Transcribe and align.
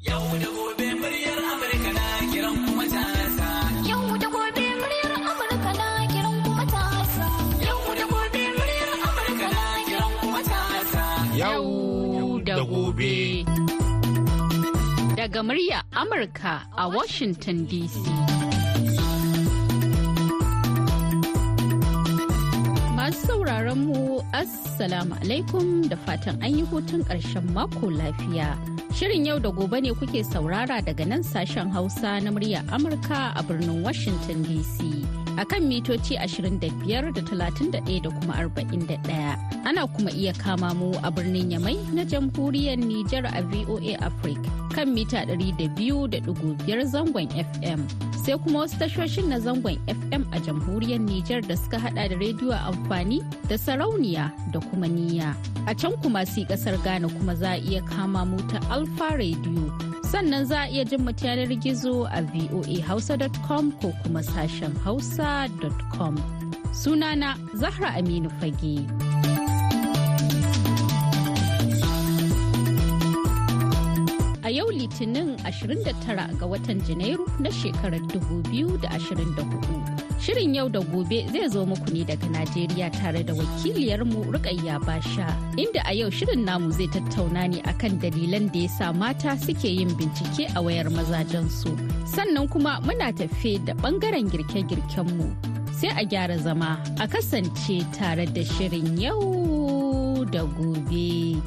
Yau 0.00 0.22
da 0.38 0.46
gobe 0.54 0.86
muryar 0.94 1.38
Amurka 1.50 1.90
na 1.98 2.06
kiran 2.30 2.54
kuma. 2.66 2.84
Yau 3.90 4.14
da 4.22 4.28
gobe 4.30 4.64
muryar 4.80 5.12
Amurka 5.18 5.72
na 5.74 5.88
kiran 6.12 6.36
kuma. 6.44 6.64
Yau 7.66 7.82
da 7.98 8.04
gobe 8.06 8.42
muryar 8.54 8.90
Amurka 8.94 9.48
na 9.54 9.64
kiran 9.88 10.12
kuma. 10.20 10.40
Yau 11.40 12.40
da 12.46 12.56
gobe. 12.70 13.42
Daga 15.18 15.40
murya 15.42 15.82
Amurka 16.00 16.54
a 16.78 16.88
Washington 16.88 17.66
DC. 17.66 17.98
Masu 22.94 23.18
sauraron 23.26 23.78
mu 23.90 24.22
Assalamu 24.32 25.18
alaikum 25.26 25.88
da 25.90 25.96
fatan 26.06 26.38
an 26.40 26.54
yi 26.54 26.62
hutun 26.70 27.02
ƙarshen 27.02 27.50
mako 27.52 27.90
lafiya. 27.90 28.77
Shirin 28.94 29.24
yau 29.26 29.38
da 29.38 29.50
gobe 29.50 29.80
ne 29.82 29.90
kuke 29.92 30.24
saurara 30.24 30.80
daga 30.84 31.04
nan 31.06 31.22
sashen 31.22 31.70
Hausa 31.70 32.20
na 32.20 32.30
murya 32.30 32.62
Amurka 32.68 33.32
a 33.36 33.42
birnin 33.42 33.82
Washington 33.82 34.44
DC. 34.44 35.27
A 35.38 35.44
kan 35.46 35.62
mitoci 35.62 36.18
25 36.18 36.58
da 37.14 37.22
31 37.22 37.70
da 38.02 38.10
kuma 38.10 38.34
41. 38.42 39.38
Ana 39.64 39.86
kuma 39.86 40.10
iya 40.10 40.32
kama 40.34 40.74
mu 40.74 40.90
a 41.02 41.10
birnin 41.14 41.50
Yamai 41.54 41.78
na 41.94 42.02
jamhuriyar 42.02 42.74
Nijar 42.78 43.22
a 43.30 43.42
VOA 43.46 43.94
Africa 44.02 44.50
kan 44.74 44.90
mita 44.94 45.22
200.5 45.30 46.26
zangon 46.90 47.28
FM. 47.30 47.80
Sai 48.18 48.34
kuma 48.42 48.66
wasu 48.66 48.78
tashoshin 48.82 49.28
na 49.30 49.38
zangon 49.38 49.78
FM 49.86 50.26
a 50.34 50.40
jamhuriyar 50.42 50.98
Nijar 51.06 51.46
da 51.46 51.54
suka 51.54 51.78
hada 51.78 52.08
da 52.08 52.16
rediyo 52.18 52.50
amfani 52.58 53.22
da 53.48 53.54
sarauniya 53.58 54.32
da 54.50 54.58
kuma 54.60 54.86
niyya. 54.90 55.36
A 55.70 55.74
can 55.74 55.92
kuma 56.02 56.26
si 56.26 56.44
ƙasar 56.50 56.82
Ghana 56.82 57.06
kuma 57.14 57.36
za 57.36 57.54
a 57.54 57.60
iya 57.62 57.80
kama 57.86 58.24
mu 58.26 58.38
ta 58.50 58.58
Alfa 58.74 59.14
Radio. 59.14 59.87
Sannan 60.08 60.44
za 60.48 60.64
a 60.64 60.68
iya 60.72 60.84
jin 60.88 61.04
mu 61.04 61.12
yanar 61.12 61.52
gizo 61.60 62.08
a 62.08 62.22
voahausa.com 62.24 63.72
ko 63.80 63.92
kuma 64.02 64.20
sashen 64.24 64.72
hausa.com. 64.84 66.16
Sunana 66.72 67.36
Zahra 67.60 67.92
Aminu 68.00 68.30
Fage. 68.40 69.37
Litinin 74.98 75.36
29 75.46 75.94
ga 76.40 76.46
watan 76.50 76.80
Janairu 76.82 77.22
na 77.38 77.50
shekarar 77.54 78.02
2024. 78.10 80.18
Shirin 80.18 80.54
yau 80.54 80.68
da 80.68 80.80
gobe 80.80 81.22
zai 81.30 81.46
zo 81.48 81.64
muku 81.66 81.92
ne 81.94 82.02
daga 82.04 82.26
Najeriya 82.26 82.90
tare 82.90 83.22
da 83.22 83.32
wakiliyarmu 83.34 84.24
Rukayya 84.34 84.82
Basha, 84.84 85.26
inda 85.56 85.82
a 85.86 85.92
yau 85.94 86.10
shirin 86.10 86.42
namu 86.44 86.72
zai 86.72 86.88
tattauna 86.90 87.46
ne 87.48 87.62
akan 87.62 88.00
dalilan 88.02 88.50
da 88.52 88.58
ya 88.58 88.66
sa 88.68 88.92
mata 88.92 89.36
suke 89.38 89.70
yin 89.70 89.94
bincike 89.94 90.50
a 90.56 90.60
wayar 90.66 90.90
mazajensu. 90.90 91.70
Sannan 92.14 92.50
kuma 92.50 92.80
muna 92.82 93.12
tafe 93.14 93.62
da 93.64 93.74
ɓangaren 93.78 94.26
girke-girkenmu. 94.32 95.30
Sai 95.78 95.94
a 95.94 96.02
gyara 96.04 96.38
zama 96.42 96.82
a 96.98 97.06
kasance 97.06 97.86
tare 97.94 98.26
da 98.26 98.42
shirin 98.42 98.98
yau 99.00 100.24
da 100.26 100.42
gobe. 100.42 101.38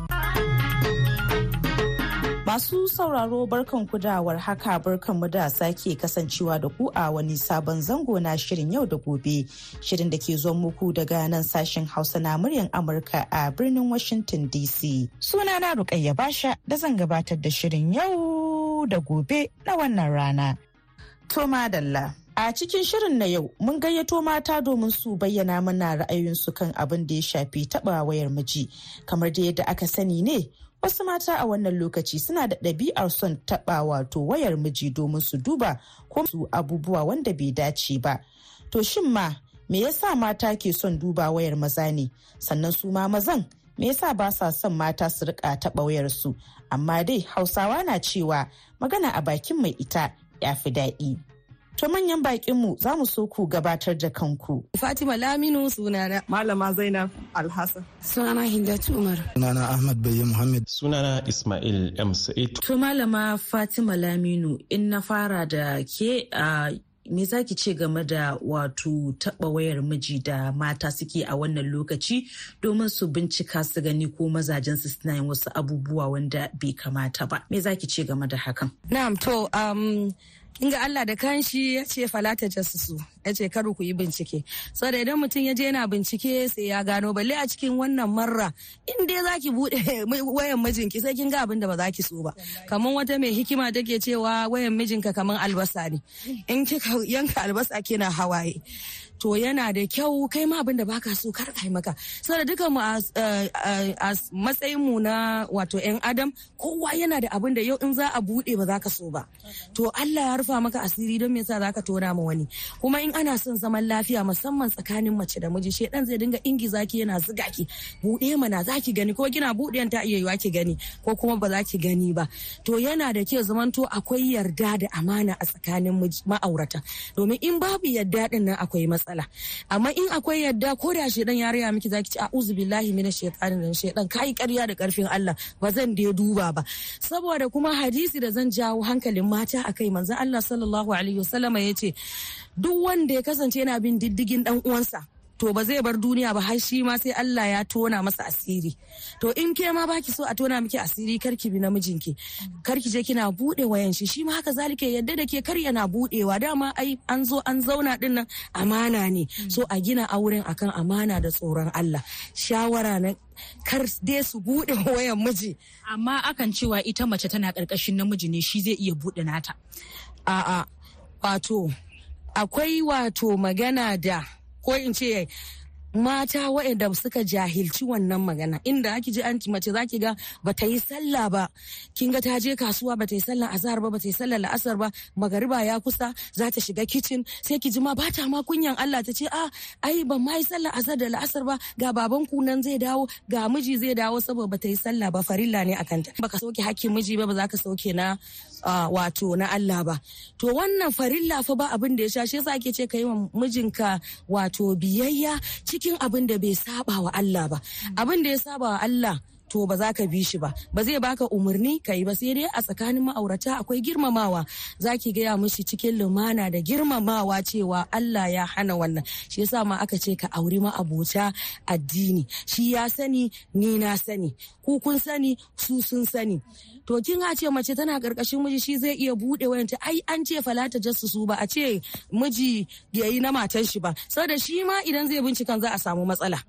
Masu 2.51 2.83
sauraro 2.87 3.47
barkan 3.47 3.87
kudawar 3.87 4.35
haka 4.37 4.75
barkan 4.79 5.15
mu 5.19 5.27
da 5.29 5.47
sake 5.49 5.95
kasancewa 5.95 6.59
da 6.59 6.67
ku 6.67 6.91
a 6.93 7.07
wani 7.09 7.35
sabon 7.39 7.79
zango 7.79 8.19
na 8.21 8.35
shirin 8.35 8.73
yau 8.73 8.85
da 8.85 8.97
gobe. 8.97 9.47
Shirin 9.79 10.09
da 10.11 10.17
ke 10.17 10.35
zuwa 10.35 10.53
muku 10.59 10.91
daga 10.91 11.29
nan 11.29 11.43
sashen 11.43 11.87
Hausa 11.87 12.19
na 12.19 12.35
muryan 12.37 12.69
Amurka 12.71 13.25
a 13.31 13.51
birnin 13.55 13.87
Washington 13.89 14.49
DC. 14.49 15.07
Sunana 15.21 15.75
Rukayya 15.79 16.13
Basha 16.13 16.57
da 16.67 16.75
zan 16.75 16.97
gabatar 16.97 17.39
da 17.41 17.47
shirin 17.49 17.93
yau 17.95 18.85
da 18.85 18.99
gobe 18.99 19.47
na 19.65 19.77
wannan 19.77 20.11
rana. 20.11 20.57
Toma 21.29 21.69
Dalla. 21.71 22.13
A 22.35 22.51
cikin 22.51 22.83
shirin 22.83 23.15
na 23.17 23.25
yau 23.31 23.49
mun 23.61 23.79
gayyato 23.79 24.21
mata 24.21 24.59
domin 24.61 24.91
su 24.91 25.15
bayyana 25.15 25.63
mana 25.63 26.03
ra'ayoyinsu 26.03 26.53
kan 26.53 26.73
abin 26.75 27.07
da 27.07 27.15
ya 27.15 27.21
shafi 27.21 27.63
taɓa 27.71 28.03
wayar 28.03 28.27
miji. 28.29 28.67
Kamar 29.05 29.31
da 29.31 29.41
yadda 29.41 29.63
aka 29.67 29.87
sani 29.87 30.21
ne, 30.21 30.49
wasu 30.81 31.03
mata 31.05 31.33
a 31.39 31.45
wannan 31.45 31.77
lokaci 31.79 32.19
suna 32.19 32.47
da 32.47 32.55
ɗabi'ar 32.55 33.09
son 33.11 33.35
taɓa 33.47 33.83
wato 33.89 34.19
wayar 34.29 34.57
miji 34.57 34.89
domin 34.95 35.21
su 35.21 35.37
duba 35.37 35.79
ko 36.09 36.25
su 36.25 36.47
abubuwa 36.51 37.03
wanda 37.07 37.33
bai 37.33 37.51
dace 37.51 37.97
ba. 38.01 38.19
To 38.71 38.83
shin 38.83 39.07
ma 39.11 39.25
me 39.69 39.81
yasa 39.81 40.15
mata 40.15 40.55
ke 40.55 40.73
son 40.73 40.97
duba 40.99 41.31
wayar 41.31 41.55
maza 41.57 41.91
ne? 41.91 42.09
Sannan 42.39 42.71
su 42.73 42.91
ma 42.91 43.07
mazan 43.07 43.45
me 43.77 43.87
yasa 43.87 44.13
ba 44.17 44.31
sa 44.31 44.49
son 44.51 44.73
mata 44.77 45.09
su 45.09 45.25
riƙa 45.25 45.59
taɓa 45.61 45.81
wayarsu? 45.85 46.35
Amma 46.71 47.03
dai 47.03 47.19
Hausawa 47.31 47.83
na 47.85 47.99
cewa 47.99 48.47
magana 48.79 49.09
a 49.13 49.21
bakin 49.21 49.61
mai 49.61 49.75
ita 49.79 50.11
ya 50.41 50.55
fi 50.55 50.69
daɗi. 50.71 51.30
To 51.81 51.87
manyan 51.89 52.21
bakinmu 52.21 52.77
za 52.79 52.95
mu 52.95 53.05
so 53.07 53.25
ku 53.27 53.47
gabatar 53.47 53.97
da 53.97 54.09
kanku. 54.11 54.63
Fatima 54.77 55.17
Laminu 55.17 55.67
sunana. 55.67 56.21
Malama 56.29 56.71
Zainab 56.75 57.09
Alhassan. 57.33 57.83
Sunana 58.03 58.45
Hindatu 58.45 58.95
Umar. 58.99 59.17
Sunana 59.35 59.67
Ahmad 59.73 59.97
Bayya 59.97 60.27
Muhammad. 60.27 60.67
Sunana 60.67 61.27
Ismail 61.27 61.99
M. 61.99 62.13
Sa'id. 62.13 62.53
To 62.61 62.77
malama 62.77 63.39
Fatima 63.39 63.93
Laminu 63.93 64.59
in 64.69 64.89
na 64.91 65.01
fara 65.01 65.43
da 65.47 65.81
ke 65.81 66.27
a 66.31 66.71
me 67.09 67.25
za 67.25 67.43
ki 67.43 67.55
ce 67.55 67.73
game 67.73 68.03
da 68.05 68.37
wato 68.37 69.17
taɓa 69.17 69.47
wayar 69.51 69.81
miji 69.81 70.19
da 70.23 70.51
mata 70.51 70.91
suke 70.91 71.25
a 71.27 71.33
wannan 71.35 71.65
lokaci 71.73 72.27
domin 72.61 72.89
su 72.91 73.07
bincika 73.07 73.63
su 73.65 73.81
gani 73.81 74.05
ko 74.05 74.29
mazajensu 74.29 74.87
suna 74.87 75.15
yin 75.15 75.25
wasu 75.27 75.49
abubuwa 75.55 76.07
wanda 76.13 76.49
bai 76.61 76.73
kamata 76.73 77.25
ba 77.27 77.43
me 77.49 77.59
za 77.59 77.75
ki 77.75 77.87
ce 77.87 78.03
game 78.03 78.27
da 78.27 78.37
hakan 78.37 78.69
Na'am 78.91 79.17
to 79.19 79.49
um, 79.53 80.13
kinga 80.61 80.81
Allah 80.85 81.05
da 81.05 81.15
kanshi 81.15 81.75
ya 81.75 81.85
ce 81.85 82.07
falata 82.07 82.47
jasusu 82.47 82.93
ya 83.25 83.33
ce 83.33 83.49
kar 83.49 83.63
ku 83.63 83.81
yi 83.83 83.93
bincike. 83.93 84.43
Saboda 84.73 85.01
idan 85.01 85.17
mutum 85.17 85.41
ya 85.43 85.53
je 85.55 85.63
yana 85.65 85.87
bincike 85.89 86.47
sai 86.53 86.69
ya 86.69 86.83
gano 86.83 87.13
balle 87.13 87.33
a 87.33 87.47
cikin 87.49 87.73
wannan 87.73 88.05
marra 88.13 88.53
in 88.85 89.07
dai 89.07 89.23
zaki 89.25 89.49
buɗe 89.49 90.05
wayan 90.37 90.61
mijinki 90.61 91.01
sai 91.01 91.13
kin 91.17 91.31
ga 91.31 91.41
abin 91.47 91.59
da 91.59 91.65
ba 91.67 91.75
za 91.77 91.89
ki 91.89 92.03
so 92.03 92.21
ba. 92.21 92.29
Kamar 92.69 92.93
wata 92.93 93.17
mai 93.19 93.33
hikima 93.33 93.73
take 93.73 93.97
cewa 93.97 94.45
wayan 94.53 94.77
mijinka 94.77 95.13
kamar 95.15 95.41
albasa 95.41 95.89
ne. 95.89 95.97
In 96.47 96.63
kika 96.65 96.93
yanka 97.09 97.41
albasa 97.41 97.81
kina 97.81 98.11
hawaye. 98.11 98.61
To 99.21 99.29
yana 99.37 99.71
da 99.73 99.85
kyau 99.93 100.25
kai 100.33 100.45
ma 100.49 100.61
abin 100.63 100.77
da 100.77 100.83
baka 100.91 101.13
so 101.15 101.31
kar 101.31 101.45
kai 101.53 101.69
maka. 101.69 101.93
Saboda 102.25 102.43
dukan 102.49 102.69
mu 102.73 102.79
a 102.81 104.09
matsayin 104.33 104.81
mu 104.81 104.97
na 104.99 105.45
wato 105.45 105.77
yan 105.77 105.99
adam 106.01 106.33
kowa 106.57 106.89
yana 106.97 107.21
da 107.21 107.27
abin 107.37 107.53
da 107.53 107.61
yau 107.61 107.77
in 107.85 107.93
za 107.93 108.09
a 108.09 108.19
buɗe 108.27 108.57
ba 108.57 108.65
za 108.65 108.79
ka 108.83 108.89
so 108.89 109.11
ba. 109.13 109.21
To 109.75 109.91
Allah 109.93 110.25
ya 110.33 110.37
rufa 110.41 110.57
maka 110.65 110.81
asiri 110.81 111.19
don 111.21 111.31
me 111.33 111.39
yasa 111.45 111.59
za 111.61 111.69
ka 111.71 111.81
tona 111.85 112.15
ma 112.17 112.23
wani? 112.33 112.47
Kuma 112.81 112.97
in 112.99 113.13
ana 113.13 113.37
son 113.37 113.55
zaman 113.61 113.85
lafiya 113.85 114.25
musamman 114.25 114.69
tsakanin 114.73 115.13
mace 115.13 115.37
da 115.39 115.49
miji 115.53 115.69
shedan 115.77 116.03
zai 116.07 116.17
dinga 116.17 116.39
ingi 116.49 116.67
zaki 116.73 117.05
yana 117.05 117.21
zuga 117.21 117.45
ki. 117.55 117.63
Bude 118.01 118.33
mana 118.41 118.63
za 118.65 118.81
ki 118.81 118.91
gani 118.97 119.13
ko 119.13 119.29
kina 119.29 119.53
buɗeyan 119.53 119.89
ta 119.93 120.01
iya 120.01 120.17
yiwa 120.17 120.33
ki 120.41 120.49
gani 120.49 120.73
ko 121.05 121.13
kuma 121.15 121.37
ba 121.37 121.47
za 121.53 121.61
ki 121.69 121.77
gani 121.77 122.09
ba. 122.17 122.25
To 122.65 122.81
yana 122.81 123.13
da 123.13 123.21
kyau 123.21 123.43
zamanto 123.45 123.85
akwai 123.85 124.33
yarda 124.33 124.71
da 124.81 124.87
amana 124.97 125.37
a 125.37 125.45
tsakanin 125.45 125.93
ma'aurata. 126.25 126.81
Domin 127.15 127.37
in 127.47 127.59
babu 127.61 127.85
yarda 127.85 128.25
ɗin 128.31 128.43
nan 128.49 128.57
akwai 128.57 128.87
matsala. 128.89 129.10
Amma 129.69 129.89
in 129.91 130.07
akwai 130.09 130.43
yarda 130.47 130.75
ko 130.79 130.93
da 130.93 131.09
shedan 131.09 131.37
ya 131.37 131.51
raya 131.51 131.71
miki 131.73 131.89
zaki 131.89 132.09
ci 132.11 132.19
a'udhu 132.19 132.53
billahi 132.55 132.93
minash 132.93 133.19
shaitanin 133.21 133.59
nan 133.61 133.73
shedan 133.73 134.07
kai 134.09 134.33
ƙarya 134.33 134.67
da 134.67 134.73
ƙarfin 134.75 135.07
Allah 135.11 135.35
ba 135.59 135.71
zan 135.71 135.95
da 135.95 136.11
duba 136.13 136.53
ba. 136.53 136.63
Saboda 136.99 137.49
kuma 137.51 137.73
hadisi 137.73 138.19
da 138.21 138.31
zan 138.31 138.49
jawo 138.51 138.83
hankalin 138.83 139.27
mata 139.27 139.63
akai 139.63 139.89
manzon 139.91 140.17
Allah 140.19 140.39
sallallahu 140.39 140.89
alaihi 140.95 141.17
wasallama 141.19 141.59
ya 141.59 141.73
ce 141.73 141.93
duk 142.57 142.75
wanda 142.83 143.13
ya 143.13 143.21
kasance 143.21 143.55
yana 143.59 143.79
bin 143.81 143.99
diddigin 143.99 144.43
dan 144.43 144.61
uwansa 144.63 145.05
to 145.41 145.49
ba 145.57 145.65
zai 145.65 145.81
bar 145.81 145.97
duniya 145.97 146.33
ba 146.37 146.41
har 146.47 146.59
shi 146.61 146.83
ma 146.85 146.93
sai 147.01 147.11
Allah 147.17 147.45
ya 147.49 147.61
tona 147.65 147.97
masa 148.05 148.29
asiri. 148.29 148.77
To 149.21 149.33
in 149.41 149.55
ke 149.57 149.65
ma 149.73 149.89
baki 149.89 150.13
so 150.13 150.21
a 150.23 150.35
tona 150.37 150.61
miki 150.61 150.77
asiri 150.77 151.17
karki 151.17 151.49
bi 151.49 151.57
namijinki. 151.57 152.13
Karki 152.61 152.89
je 152.93 153.01
kina 153.01 153.25
buɗe 153.33 153.65
wayan 153.65 153.89
shi. 153.97 154.05
Shi 154.05 154.21
ma 154.23 154.37
haka 154.37 154.51
zalika 154.53 154.85
yadda 154.85 155.17
da 155.17 155.25
ke 155.25 155.41
kar 155.41 155.57
yana 155.57 155.89
budewa 155.89 156.37
dama 156.39 156.69
ai 156.77 156.93
an 157.09 157.25
zo 157.25 157.41
an 157.49 157.57
zauna 157.65 157.97
ɗin 157.97 158.13
nan 158.21 158.27
amana 158.53 159.09
ne. 159.09 159.25
So 159.49 159.65
a 159.67 159.81
gina 159.81 160.05
auren 160.13 160.43
akan 160.45 160.69
amana 160.77 161.17
da 161.19 161.29
tsoron 161.33 161.71
Allah. 161.73 162.03
Shawara 162.37 163.01
na 163.01 163.09
kar 163.65 163.81
dai 164.07 164.21
su 164.21 164.37
buɗe 164.45 164.77
wayan 164.93 165.17
miji. 165.25 165.57
Amma 165.91 166.21
akan 166.29 166.53
cewa 166.53 166.85
ita 166.85 167.07
mace 167.09 167.25
tana 167.27 167.49
ƙarƙashin 167.51 167.97
namiji 167.97 168.29
ne 168.29 168.41
shi 168.41 168.61
zai 168.61 168.77
iya 168.77 168.93
buɗe 168.93 169.25
nata. 169.25 169.57
A'a 170.27 170.65
wato 171.23 171.73
akwai 172.37 172.85
wato 172.85 173.33
magana 173.41 173.97
da 173.97 174.21
ko 174.61 174.77
mata 175.93 176.49
waɗanda 176.49 176.87
suka 176.95 177.23
jahilci 177.23 177.83
wannan 177.85 178.21
magana. 178.23 178.59
Inda 178.63 178.95
ake 178.95 179.11
ji 179.11 179.21
an 179.21 179.39
mace 179.47 179.71
zaki 179.71 179.99
ga 179.99 180.15
bata 180.43 180.65
yi 180.65 180.79
sallah 180.79 181.29
ba. 181.29 181.47
Kin 181.95 182.11
ga 182.11 182.19
ta 182.21 182.39
je 182.39 182.55
kasuwa 182.55 182.97
bata 182.97 183.15
yi 183.15 183.19
sallah 183.21 183.49
azhar 183.53 183.79
ba 183.83 183.89
bata 183.91 184.07
yi 184.07 184.13
sallah 184.13 184.39
la'asar 184.39 184.77
ba 184.79 184.87
magariba 185.17 185.63
ya 185.67 185.79
kusa 185.79 186.13
za 186.37 186.47
ta 186.51 186.59
shiga 186.61 186.85
kicin 186.87 187.25
sai 187.43 187.59
ki 187.59 187.69
ji 187.73 187.79
ma 187.79 187.93
bata 187.93 188.23
ma 188.29 188.39
kunyan 188.43 188.75
Allah 188.79 189.03
ta 189.03 189.11
ce 189.11 189.27
a 189.27 189.49
ai 189.83 190.03
ban 190.07 190.19
ma 190.23 190.37
yi 190.39 190.43
sallah 190.47 190.71
azhar 190.79 190.95
da 190.95 191.07
la'asar 191.11 191.43
ba 191.43 191.57
ga 191.77 191.91
baban 191.91 192.23
ku 192.29 192.39
nan 192.41 192.63
zai 192.63 192.77
dawo 192.79 193.07
ga 193.27 193.49
miji 193.51 193.75
zai 193.81 193.93
dawo 193.95 194.19
saboda 194.23 194.47
bata 194.55 194.67
yi 194.71 194.75
sallah 194.79 195.11
ba 195.11 195.19
farilla 195.27 195.65
ne 195.67 195.75
akan 195.75 195.99
ta 196.07 196.11
baka 196.23 196.39
sauke 196.39 196.61
hakkin 196.63 196.91
miji 196.95 197.17
ba 197.19 197.27
ba 197.27 197.35
za 197.35 197.47
ka 197.51 197.57
sauke 197.59 197.91
na 197.91 198.15
wato 198.95 199.35
na 199.35 199.49
Allah 199.51 199.83
ba. 199.83 199.95
To 200.39 200.47
wannan 200.55 200.93
farilla 200.95 201.43
fa 201.43 201.53
ba 201.59 201.65
abin 201.75 201.97
da 201.97 202.03
ya 202.05 202.09
sha 202.09 202.23
shi 202.29 202.37
yasa 202.39 202.55
ake 202.55 202.71
ce 202.71 202.87
ka 202.87 202.97
yi 202.97 203.03
wa 203.09 203.27
mijinka 203.35 203.99
wato 204.29 204.71
biyayya 204.77 205.35
cikin 205.81 205.97
abin 205.97 206.29
da 206.29 206.37
bai 206.37 206.53
saba 206.53 207.01
wa 207.01 207.09
Allah 207.09 207.49
ba. 207.49 207.57
Abin 207.97 208.21
da 208.21 208.29
ya 208.29 208.37
saba 208.37 208.77
wa 208.77 208.79
Allah 208.79 209.17
to 209.51 209.67
ba 209.67 209.75
za 209.75 209.91
ka 209.93 210.07
bi 210.07 210.23
shi 210.23 210.37
ba. 210.39 210.49
Ba 210.73 210.81
zai 210.87 210.95
baka 211.03 211.27
umarni 211.27 211.83
ka 211.83 211.91
yi 211.97 212.03
ba 212.07 212.15
sai 212.15 212.31
dai 212.39 212.47
a 212.47 212.59
tsakanin 212.63 213.03
ma'aurata 213.07 213.51
akwai 213.59 213.83
girmamawa. 213.85 214.41
Za 214.83 214.91
ki 215.01 215.09
gaya 215.15 215.35
mishi 215.41 215.63
cikin 215.69 215.99
lumana 215.99 216.47
da 216.53 216.59
girmamawa 216.67 217.43
cewa 217.43 217.83
Allah 217.91 218.27
ya 218.31 218.45
hana 218.53 218.73
wannan. 218.79 219.03
Shi 219.31 219.41
yasa 219.43 219.67
ma 219.67 219.75
aka 219.83 219.97
ce 220.03 220.15
ka 220.21 220.27
auri 220.39 220.59
ma'abota 220.63 221.33
addini. 221.67 222.23
Shi 222.51 222.63
ya 222.73 222.87
sani 222.87 223.23
ni 223.59 223.75
na 223.81 223.91
sani. 223.99 224.29
Ku 224.63 224.79
kun 224.79 224.97
sani 225.05 225.35
su 225.63 225.81
sun 225.87 226.05
sani. 226.07 226.37
To 226.87 226.93
kin 227.05 227.19
ce 227.35 227.47
mace 227.51 227.75
tana 227.75 227.99
ƙarƙashin 227.99 228.39
miji 228.43 228.59
shi 228.63 228.73
zai 228.79 228.95
iya 228.95 229.13
buɗe 229.19 229.45
wayanta 229.51 229.75
ai 229.83 229.99
an 230.07 230.23
ce 230.25 230.39
falata 230.41 230.79
su 230.95 231.25
ba 231.25 231.35
a 231.35 231.45
ce 231.47 231.81
miji 232.11 232.65
yayi 232.95 233.19
na 233.19 233.31
matan 233.35 233.65
shi 233.67 233.79
ba. 233.83 233.91
Saboda 234.07 234.39
shi 234.39 234.63
ma 234.63 234.79
idan 234.87 235.07
zai 235.11 235.19
bincikan 235.19 235.59
za 235.61 235.69
a 235.75 235.77
samu 235.77 236.05
matsala. 236.07 236.39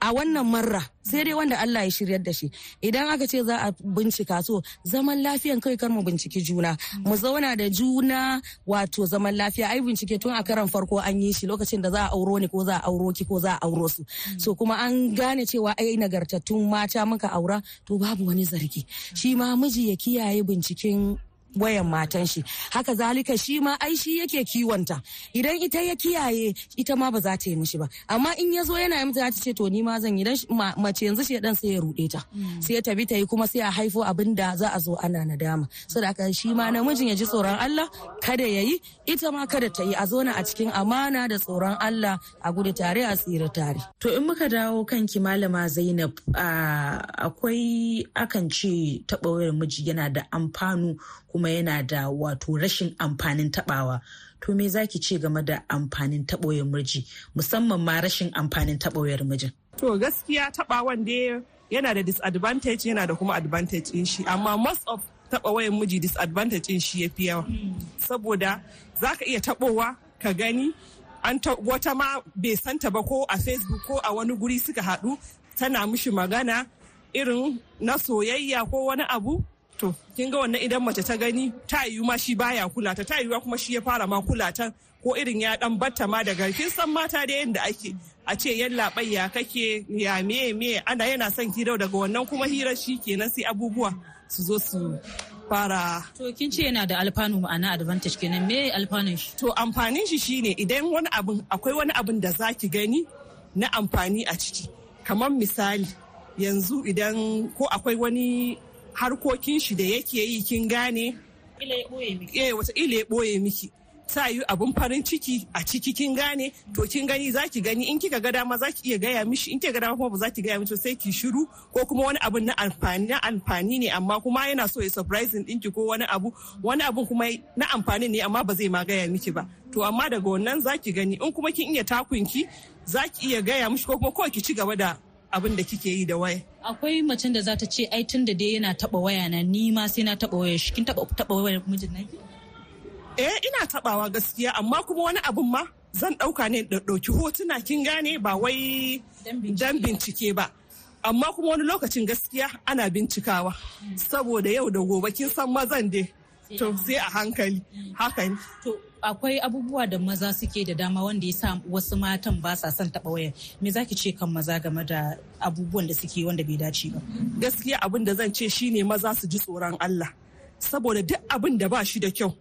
A 0.00 0.12
wannan 0.12 0.44
marra 0.46 0.82
sai 1.02 1.24
dai 1.24 1.34
wanda 1.34 1.56
Allah 1.60 1.84
ya 1.84 1.90
shiryar 1.90 2.22
da 2.22 2.32
shi. 2.32 2.50
Idan 2.82 3.08
aka 3.08 3.26
ce 3.26 3.42
za 3.46 3.56
a 3.68 3.72
bincika 3.72 4.42
so 4.44 4.60
zaman 4.84 5.22
lafiyan 5.22 5.60
kai 5.62 5.76
kar 5.76 5.88
mu 5.88 6.02
binciki 6.02 6.42
juna. 6.44 6.76
Mu 7.04 7.14
zauna 7.16 7.56
da 7.56 7.68
juna 7.70 8.40
wato 8.66 9.06
zaman 9.06 9.34
lafiya. 9.36 9.70
Ai 9.70 9.80
bincike 9.80 10.18
tun 10.20 10.34
a 10.34 10.42
karan 10.42 10.66
farko 10.68 10.98
an 10.98 11.20
yi 11.22 11.32
shi 11.32 11.46
lokacin 11.46 11.80
da 11.82 11.90
za 11.90 12.06
a 12.06 12.10
auro 12.12 12.36
ni 12.38 12.48
ko 12.48 12.64
za 12.64 12.76
a 12.82 12.86
auro 12.90 13.12
ki 13.12 13.24
ko 13.24 13.38
za 13.38 13.54
a 13.54 13.58
auro 13.64 13.86
su. 13.88 14.04
So 14.36 14.54
kuma 14.54 14.74
an 14.82 15.14
gane 15.14 15.46
cewa 15.46 15.74
ai 15.78 15.96
nagartattun 15.96 16.68
mata 16.68 17.06
muka 17.06 17.30
aura 17.32 17.62
to 17.86 17.98
babu 17.98 18.26
wani 18.26 18.44
zargi. 18.44 18.84
Shi 19.14 19.34
ma 19.34 19.54
miji 19.56 19.90
ya 19.90 19.96
kiyaye 19.96 20.42
binciken 20.42 21.16
wayan 21.56 21.86
matan 21.88 22.26
shi. 22.26 22.42
Haka 22.70 22.94
zalika 22.94 23.34
shi 23.38 23.60
ma 23.60 23.76
ai 23.80 23.94
shi 23.96 24.18
yake 24.20 24.44
kiwonta. 24.44 25.00
Idan 25.34 25.56
ita 25.62 25.80
ya 25.82 25.94
kiyaye 25.96 26.54
ita 26.76 26.96
ma 26.96 27.10
ba 27.10 27.20
za 27.20 27.36
ta 27.36 27.50
yi 27.50 27.56
mishi 27.56 27.78
ba. 27.78 27.88
Amma 28.08 28.32
in 28.38 28.52
ya 28.52 28.62
zo 28.64 28.74
yana 28.74 28.98
yi 29.00 29.04
mata 29.04 29.20
ta 29.20 29.30
ce 29.30 29.52
to 29.52 29.68
ni 29.68 29.82
ma 29.82 29.98
zan 29.98 30.16
yi. 30.18 30.24
Dan 30.24 30.36
mace 30.78 31.02
yanzu 31.06 31.24
shi 31.26 31.40
dan 31.40 31.54
sai 31.54 31.68
ya 31.74 31.80
rude 31.80 32.08
ta. 32.12 32.20
Sai 32.60 32.80
ta 32.80 32.94
bi 32.94 33.04
ta 33.04 33.14
yi 33.16 33.26
kuma 33.26 33.46
sai 33.48 33.60
a 33.60 33.70
haifo 33.70 34.04
abin 34.04 34.34
da 34.36 34.56
za 34.56 34.68
a 34.74 34.78
zo 34.80 34.94
ana 35.02 35.24
nadama. 35.24 35.66
Saboda 35.90 36.06
haka 36.12 36.32
shi 36.32 36.54
ma 36.54 36.70
namijin 36.70 37.08
ya 37.08 37.14
ji 37.14 37.24
tsoron 37.26 37.56
Allah 37.58 37.88
kada 38.20 38.44
ya 38.46 38.60
yi. 38.62 38.80
Ita 39.06 39.32
ma 39.32 39.46
kada 39.46 39.68
ta 39.70 39.82
yi. 39.82 39.94
A 39.94 40.06
zona 40.06 40.32
a 40.36 40.42
cikin 40.42 40.70
amana 40.74 41.28
da 41.28 41.36
tsoron 41.38 41.76
Allah 41.80 42.18
a 42.42 42.52
gudu 42.52 42.72
tare 42.72 43.02
a 43.04 43.16
tsira 43.16 43.48
tare. 43.52 43.80
To 44.00 44.14
in 44.16 44.26
muka 44.26 44.48
dawo 44.48 44.84
kanki 44.86 45.18
malama 45.20 45.68
Zainab 45.68 46.12
akwai 47.26 48.04
akan 48.14 48.50
ce 48.50 49.02
taɓa 49.08 49.28
wayar 49.34 49.52
miji 49.52 49.82
yana 49.88 50.08
da 50.12 50.22
amfanu 50.32 50.96
kuma 51.30 51.45
yana 51.48 51.86
da 51.86 52.08
wato 52.10 52.58
rashin 52.60 52.94
amfanin 52.96 53.50
taɓawa. 53.50 54.00
To 54.42 54.54
me 54.54 54.68
zaki 54.68 54.98
ce 54.98 55.18
game 55.18 55.42
da 55.44 55.58
amfanin 55.68 56.24
taɓa 56.26 56.44
wayar 56.46 56.66
miji 56.66 57.06
musamman 57.36 57.80
ma 57.80 58.00
rashin 58.00 58.30
amfanin 58.32 58.78
taɓa 58.78 59.00
wayar 59.02 59.20
mijin? 59.24 59.52
To 59.78 59.98
gaskiya 59.98 60.52
taɓawan 60.52 61.04
dai 61.04 61.40
yana 61.70 61.94
da 61.94 62.02
disadvantage 62.02 62.84
yana 62.84 63.06
da 63.06 63.14
kuma 63.14 63.34
advantage 63.34 63.90
in 63.90 64.04
shi 64.04 64.24
amma 64.26 64.56
most 64.56 64.82
of 64.86 65.02
taɓa 65.30 65.52
wayan 65.54 65.78
miji 65.80 66.00
disadvantage 66.00 66.68
in 66.70 66.80
shi 66.80 67.02
ya 67.02 67.08
fi 67.08 67.24
yawa. 67.26 67.44
Saboda 67.98 68.60
za 69.00 69.14
ka 69.16 69.24
iya 69.24 69.40
taɓowa 69.40 69.96
ka 70.20 70.32
gani 70.32 70.72
an 71.24 71.38
wata 71.40 71.94
ma 71.96 72.20
bai 72.36 72.54
santa 72.54 72.90
ba 72.90 73.02
ko 73.02 73.26
a 73.28 73.36
facebook 73.36 73.82
ko 73.86 74.00
a 74.04 74.14
wani 74.14 74.34
guri 74.36 74.58
suka 74.60 74.80
haɗu 74.82 75.18
tana 75.58 75.86
mishi 75.86 76.10
magana 76.10 76.66
irin 77.14 77.58
na 77.80 77.94
soyayya 77.98 78.68
ko 78.70 78.84
wani 78.86 79.02
abu 79.08 79.42
to. 79.78 79.94
Kin 80.16 80.30
ga 80.30 80.38
wannan 80.42 80.60
idan 80.66 80.82
mace 80.84 81.02
ta 81.08 81.16
gani 81.16 81.44
ta 81.70 81.78
yiwu 81.90 82.04
ma 82.08 82.16
shi 82.16 82.32
baya 82.34 82.64
kula 82.74 82.94
ta 82.96 83.02
ta 83.04 83.14
yiwu 83.22 83.40
kuma 83.42 83.56
shi 83.58 83.74
ya 83.74 83.80
fara 83.80 84.06
ma 84.06 84.18
kula 84.22 84.48
ta 84.56 84.64
ko 85.02 85.14
irin 85.20 85.40
ya 85.40 85.56
dan 85.56 85.78
batta 85.80 86.04
ma 86.12 86.22
daga 86.26 86.46
kin 86.56 86.70
san 86.76 86.90
mata 86.96 87.20
da 87.28 87.34
yadda 87.40 87.60
ake 87.70 87.90
a 88.26 88.34
ce 88.40 88.50
yalla 88.60 88.90
ya 89.02 89.28
kake 89.28 89.84
ya 89.88 90.22
me 90.22 90.52
me? 90.52 90.80
Ana 90.86 91.04
yana 91.04 91.30
son 91.36 91.52
hira 91.54 91.74
daga 91.78 91.94
wannan 92.02 92.26
kuma 92.28 92.46
hira 92.52 92.74
shi 92.76 92.92
kenan 93.04 93.30
sai 93.34 93.44
abubuwa 93.50 93.90
su 94.28 94.42
zo 94.48 94.56
su 94.58 94.98
fara. 95.48 96.02
To 96.18 96.32
kin 96.32 96.50
ce 96.50 96.62
yana 96.66 96.86
da 96.90 96.94
alfanu 96.98 97.36
ma'ana 97.44 97.68
advantage 97.76 98.16
kenan. 98.20 98.46
Me 98.48 98.70
alfanun 98.70 99.16
shi? 99.22 99.36
to 99.40 99.46
amfanin 99.62 100.06
shi 100.10 100.18
shine 100.18 100.50
idan 100.62 100.84
wani 100.92 101.08
abin 101.18 101.38
akwai 101.54 101.74
wani 101.78 101.92
abin 102.00 102.20
da 102.20 102.30
zaki 102.32 102.68
gani 102.68 103.00
na 103.54 103.66
amfani 103.78 104.24
a 104.26 104.34
ciki. 104.42 104.68
Kamar 105.04 105.30
misali 105.30 105.86
yanzu 106.38 106.82
idan 106.90 107.16
ko 107.56 107.64
akwai 107.70 107.96
wani 107.96 108.58
harkokin 108.96 109.60
shi 109.60 109.74
da 109.74 109.84
yake 109.84 110.16
yi 110.26 110.42
kin 110.42 110.68
gane? 110.68 111.16
Eh 111.60 111.68
ya 111.68 113.04
ɓoye 113.08 113.40
miki. 113.40 113.70
Ta 114.08 114.28
yi 114.28 114.40
abun 114.48 114.72
farin 114.72 115.02
ciki 115.02 115.46
a 115.54 115.60
ciki 115.64 115.92
kin 115.94 116.14
gane? 116.14 116.52
To 116.74 116.82
kin 116.86 117.06
gani 117.06 117.30
zaki 117.32 117.60
gani. 117.60 117.90
In 117.90 117.98
kika 117.98 118.20
ga 118.22 118.30
dama 118.32 118.56
zaki 118.56 118.88
iya 118.90 118.98
gaya 118.98 119.24
mishi. 119.24 119.50
In 119.52 119.58
kika 119.60 119.72
ga 119.72 119.80
dama 119.80 119.96
kuma 119.96 120.10
ba 120.10 120.16
zaki 120.18 120.42
gaya 120.42 120.58
mishi 120.60 120.76
sai 120.76 120.94
ki 120.94 121.10
shiru. 121.10 121.46
Ko 121.72 121.84
kuma 121.84 122.04
wani 122.04 122.18
abun 122.20 122.44
na 122.44 122.54
amfani 122.54 123.08
na 123.08 123.18
amfani 123.20 123.78
ne 123.80 123.88
amma 123.90 124.20
kuma 124.20 124.40
yana 124.46 124.68
so 124.68 124.80
ya 124.80 124.88
surprising 124.88 125.44
ɗinki 125.44 125.74
ko 125.74 125.86
wani 125.86 126.04
abu. 126.08 126.32
Wani 126.62 126.82
abun 126.84 127.06
kuma 127.08 127.26
na 127.56 127.66
amfani 127.66 128.08
ne 128.08 128.20
amma 128.20 128.44
ba 128.44 128.54
zai 128.54 128.68
ma 128.68 128.84
gaya 128.84 129.08
miki 129.08 129.30
ba. 129.32 129.44
To 129.72 129.82
amma 129.82 130.08
daga 130.08 130.22
wannan 130.28 130.60
zaki 130.62 130.92
gani. 130.92 131.18
In 131.20 131.32
kuma 131.32 131.50
kin 131.50 131.74
iya 131.74 131.82
takunki 131.84 132.46
zaki 132.86 133.26
iya 133.28 133.42
gaya 133.42 133.68
mishi 133.70 133.86
ko 133.86 133.98
kuma 133.98 134.12
kawai 134.12 134.30
ki 134.32 134.40
ci 134.40 134.54
gaba 134.54 134.76
da 134.76 134.96
abin 135.32 135.56
da 135.56 135.62
kike 135.62 135.86
yi 135.90 136.04
da 136.06 136.16
waya? 136.16 136.40
Akwai 136.64 137.02
macen 137.02 137.32
da 137.32 137.40
za 137.40 137.56
ta 137.56 137.66
ce 137.66 137.86
ai 137.92 138.02
tun 138.04 138.24
da 138.24 138.32
dai 138.34 138.54
yana 138.58 138.74
taba 138.76 138.98
waya 138.98 139.28
na 139.28 139.42
ni 139.42 139.70
ma 139.70 139.86
sai 139.86 140.02
na 140.02 140.14
taba 140.16 140.36
wayar 140.38 140.58
shi. 140.58 140.72
Kin 140.74 140.84
taba 140.84 141.02
taba 141.16 141.34
wayar 141.34 141.62
mijin 141.68 141.92
naki? 141.92 142.18
eh 143.18 143.32
ina 143.48 143.66
tabawa 143.66 144.10
gaskiya 144.12 144.52
amma 144.58 144.82
kuma 144.86 145.02
wani 145.04 145.20
abun 145.24 145.48
ma 145.50 145.62
zan 145.92 146.14
ɗauka 146.18 146.50
ne 146.50 146.62
da 146.62 146.78
ɗauki 146.80 147.10
hotuna 147.12 147.60
kin 147.66 147.82
gane? 147.84 148.18
Ba 148.18 148.36
wai 148.36 149.02
dan 149.24 149.78
bincike. 149.80 150.34
ba. 150.34 150.50
Amma 151.04 151.32
kuma 151.34 151.48
wani 151.48 151.64
lokacin 151.64 152.06
gaskiya 152.06 152.46
ana 152.66 152.90
bincikawa 152.90 153.54
saboda 153.96 154.50
yau 154.52 154.70
da 154.70 154.80
gobe 154.80 155.10
kin 155.16 155.28
san 155.30 155.48
mazan 155.48 155.90
dai 155.90 156.12
to 156.58 156.76
sai 156.84 156.94
a 156.96 157.08
hankali. 157.14 157.62
Haka 157.94 158.28
ne. 158.28 158.36
To 158.64 158.70
akwai 159.02 159.38
abubuwa 159.40 159.86
da 159.90 159.98
maza 159.98 160.32
suke 160.32 160.64
da 160.66 160.74
dama 160.74 161.02
wanda 161.04 161.26
ya 161.26 161.32
sa 161.32 161.60
wasu 161.70 161.96
matan 161.96 162.40
ba 162.40 162.56
sa 162.56 162.70
son 162.70 162.90
taba 162.90 163.10
wayar. 163.10 163.32
Me 163.60 163.70
zaki 163.70 163.94
ce 163.94 164.12
kan 164.12 164.26
maza 164.32 164.58
game 164.60 164.84
da 164.84 165.14
abubuwan 165.40 165.86
da 165.88 165.94
suke 165.94 166.24
wanda 166.26 166.44
bai 166.44 166.56
dace 166.56 166.90
ba? 166.90 167.00
gaskiya 167.38 167.78
abin 167.82 168.04
da 168.04 168.14
zan 168.14 168.32
ce 168.32 168.48
shine 168.48 168.82
maza 168.84 169.14
su 169.14 169.26
ji 169.28 169.38
tsoron 169.38 169.76
Allah 169.80 170.08
saboda 170.58 171.02
duk 171.02 171.20
abin 171.28 171.58
da 171.58 171.68
ba 171.68 171.84
shi 171.84 172.00
da 172.00 172.10
kyau 172.10 172.34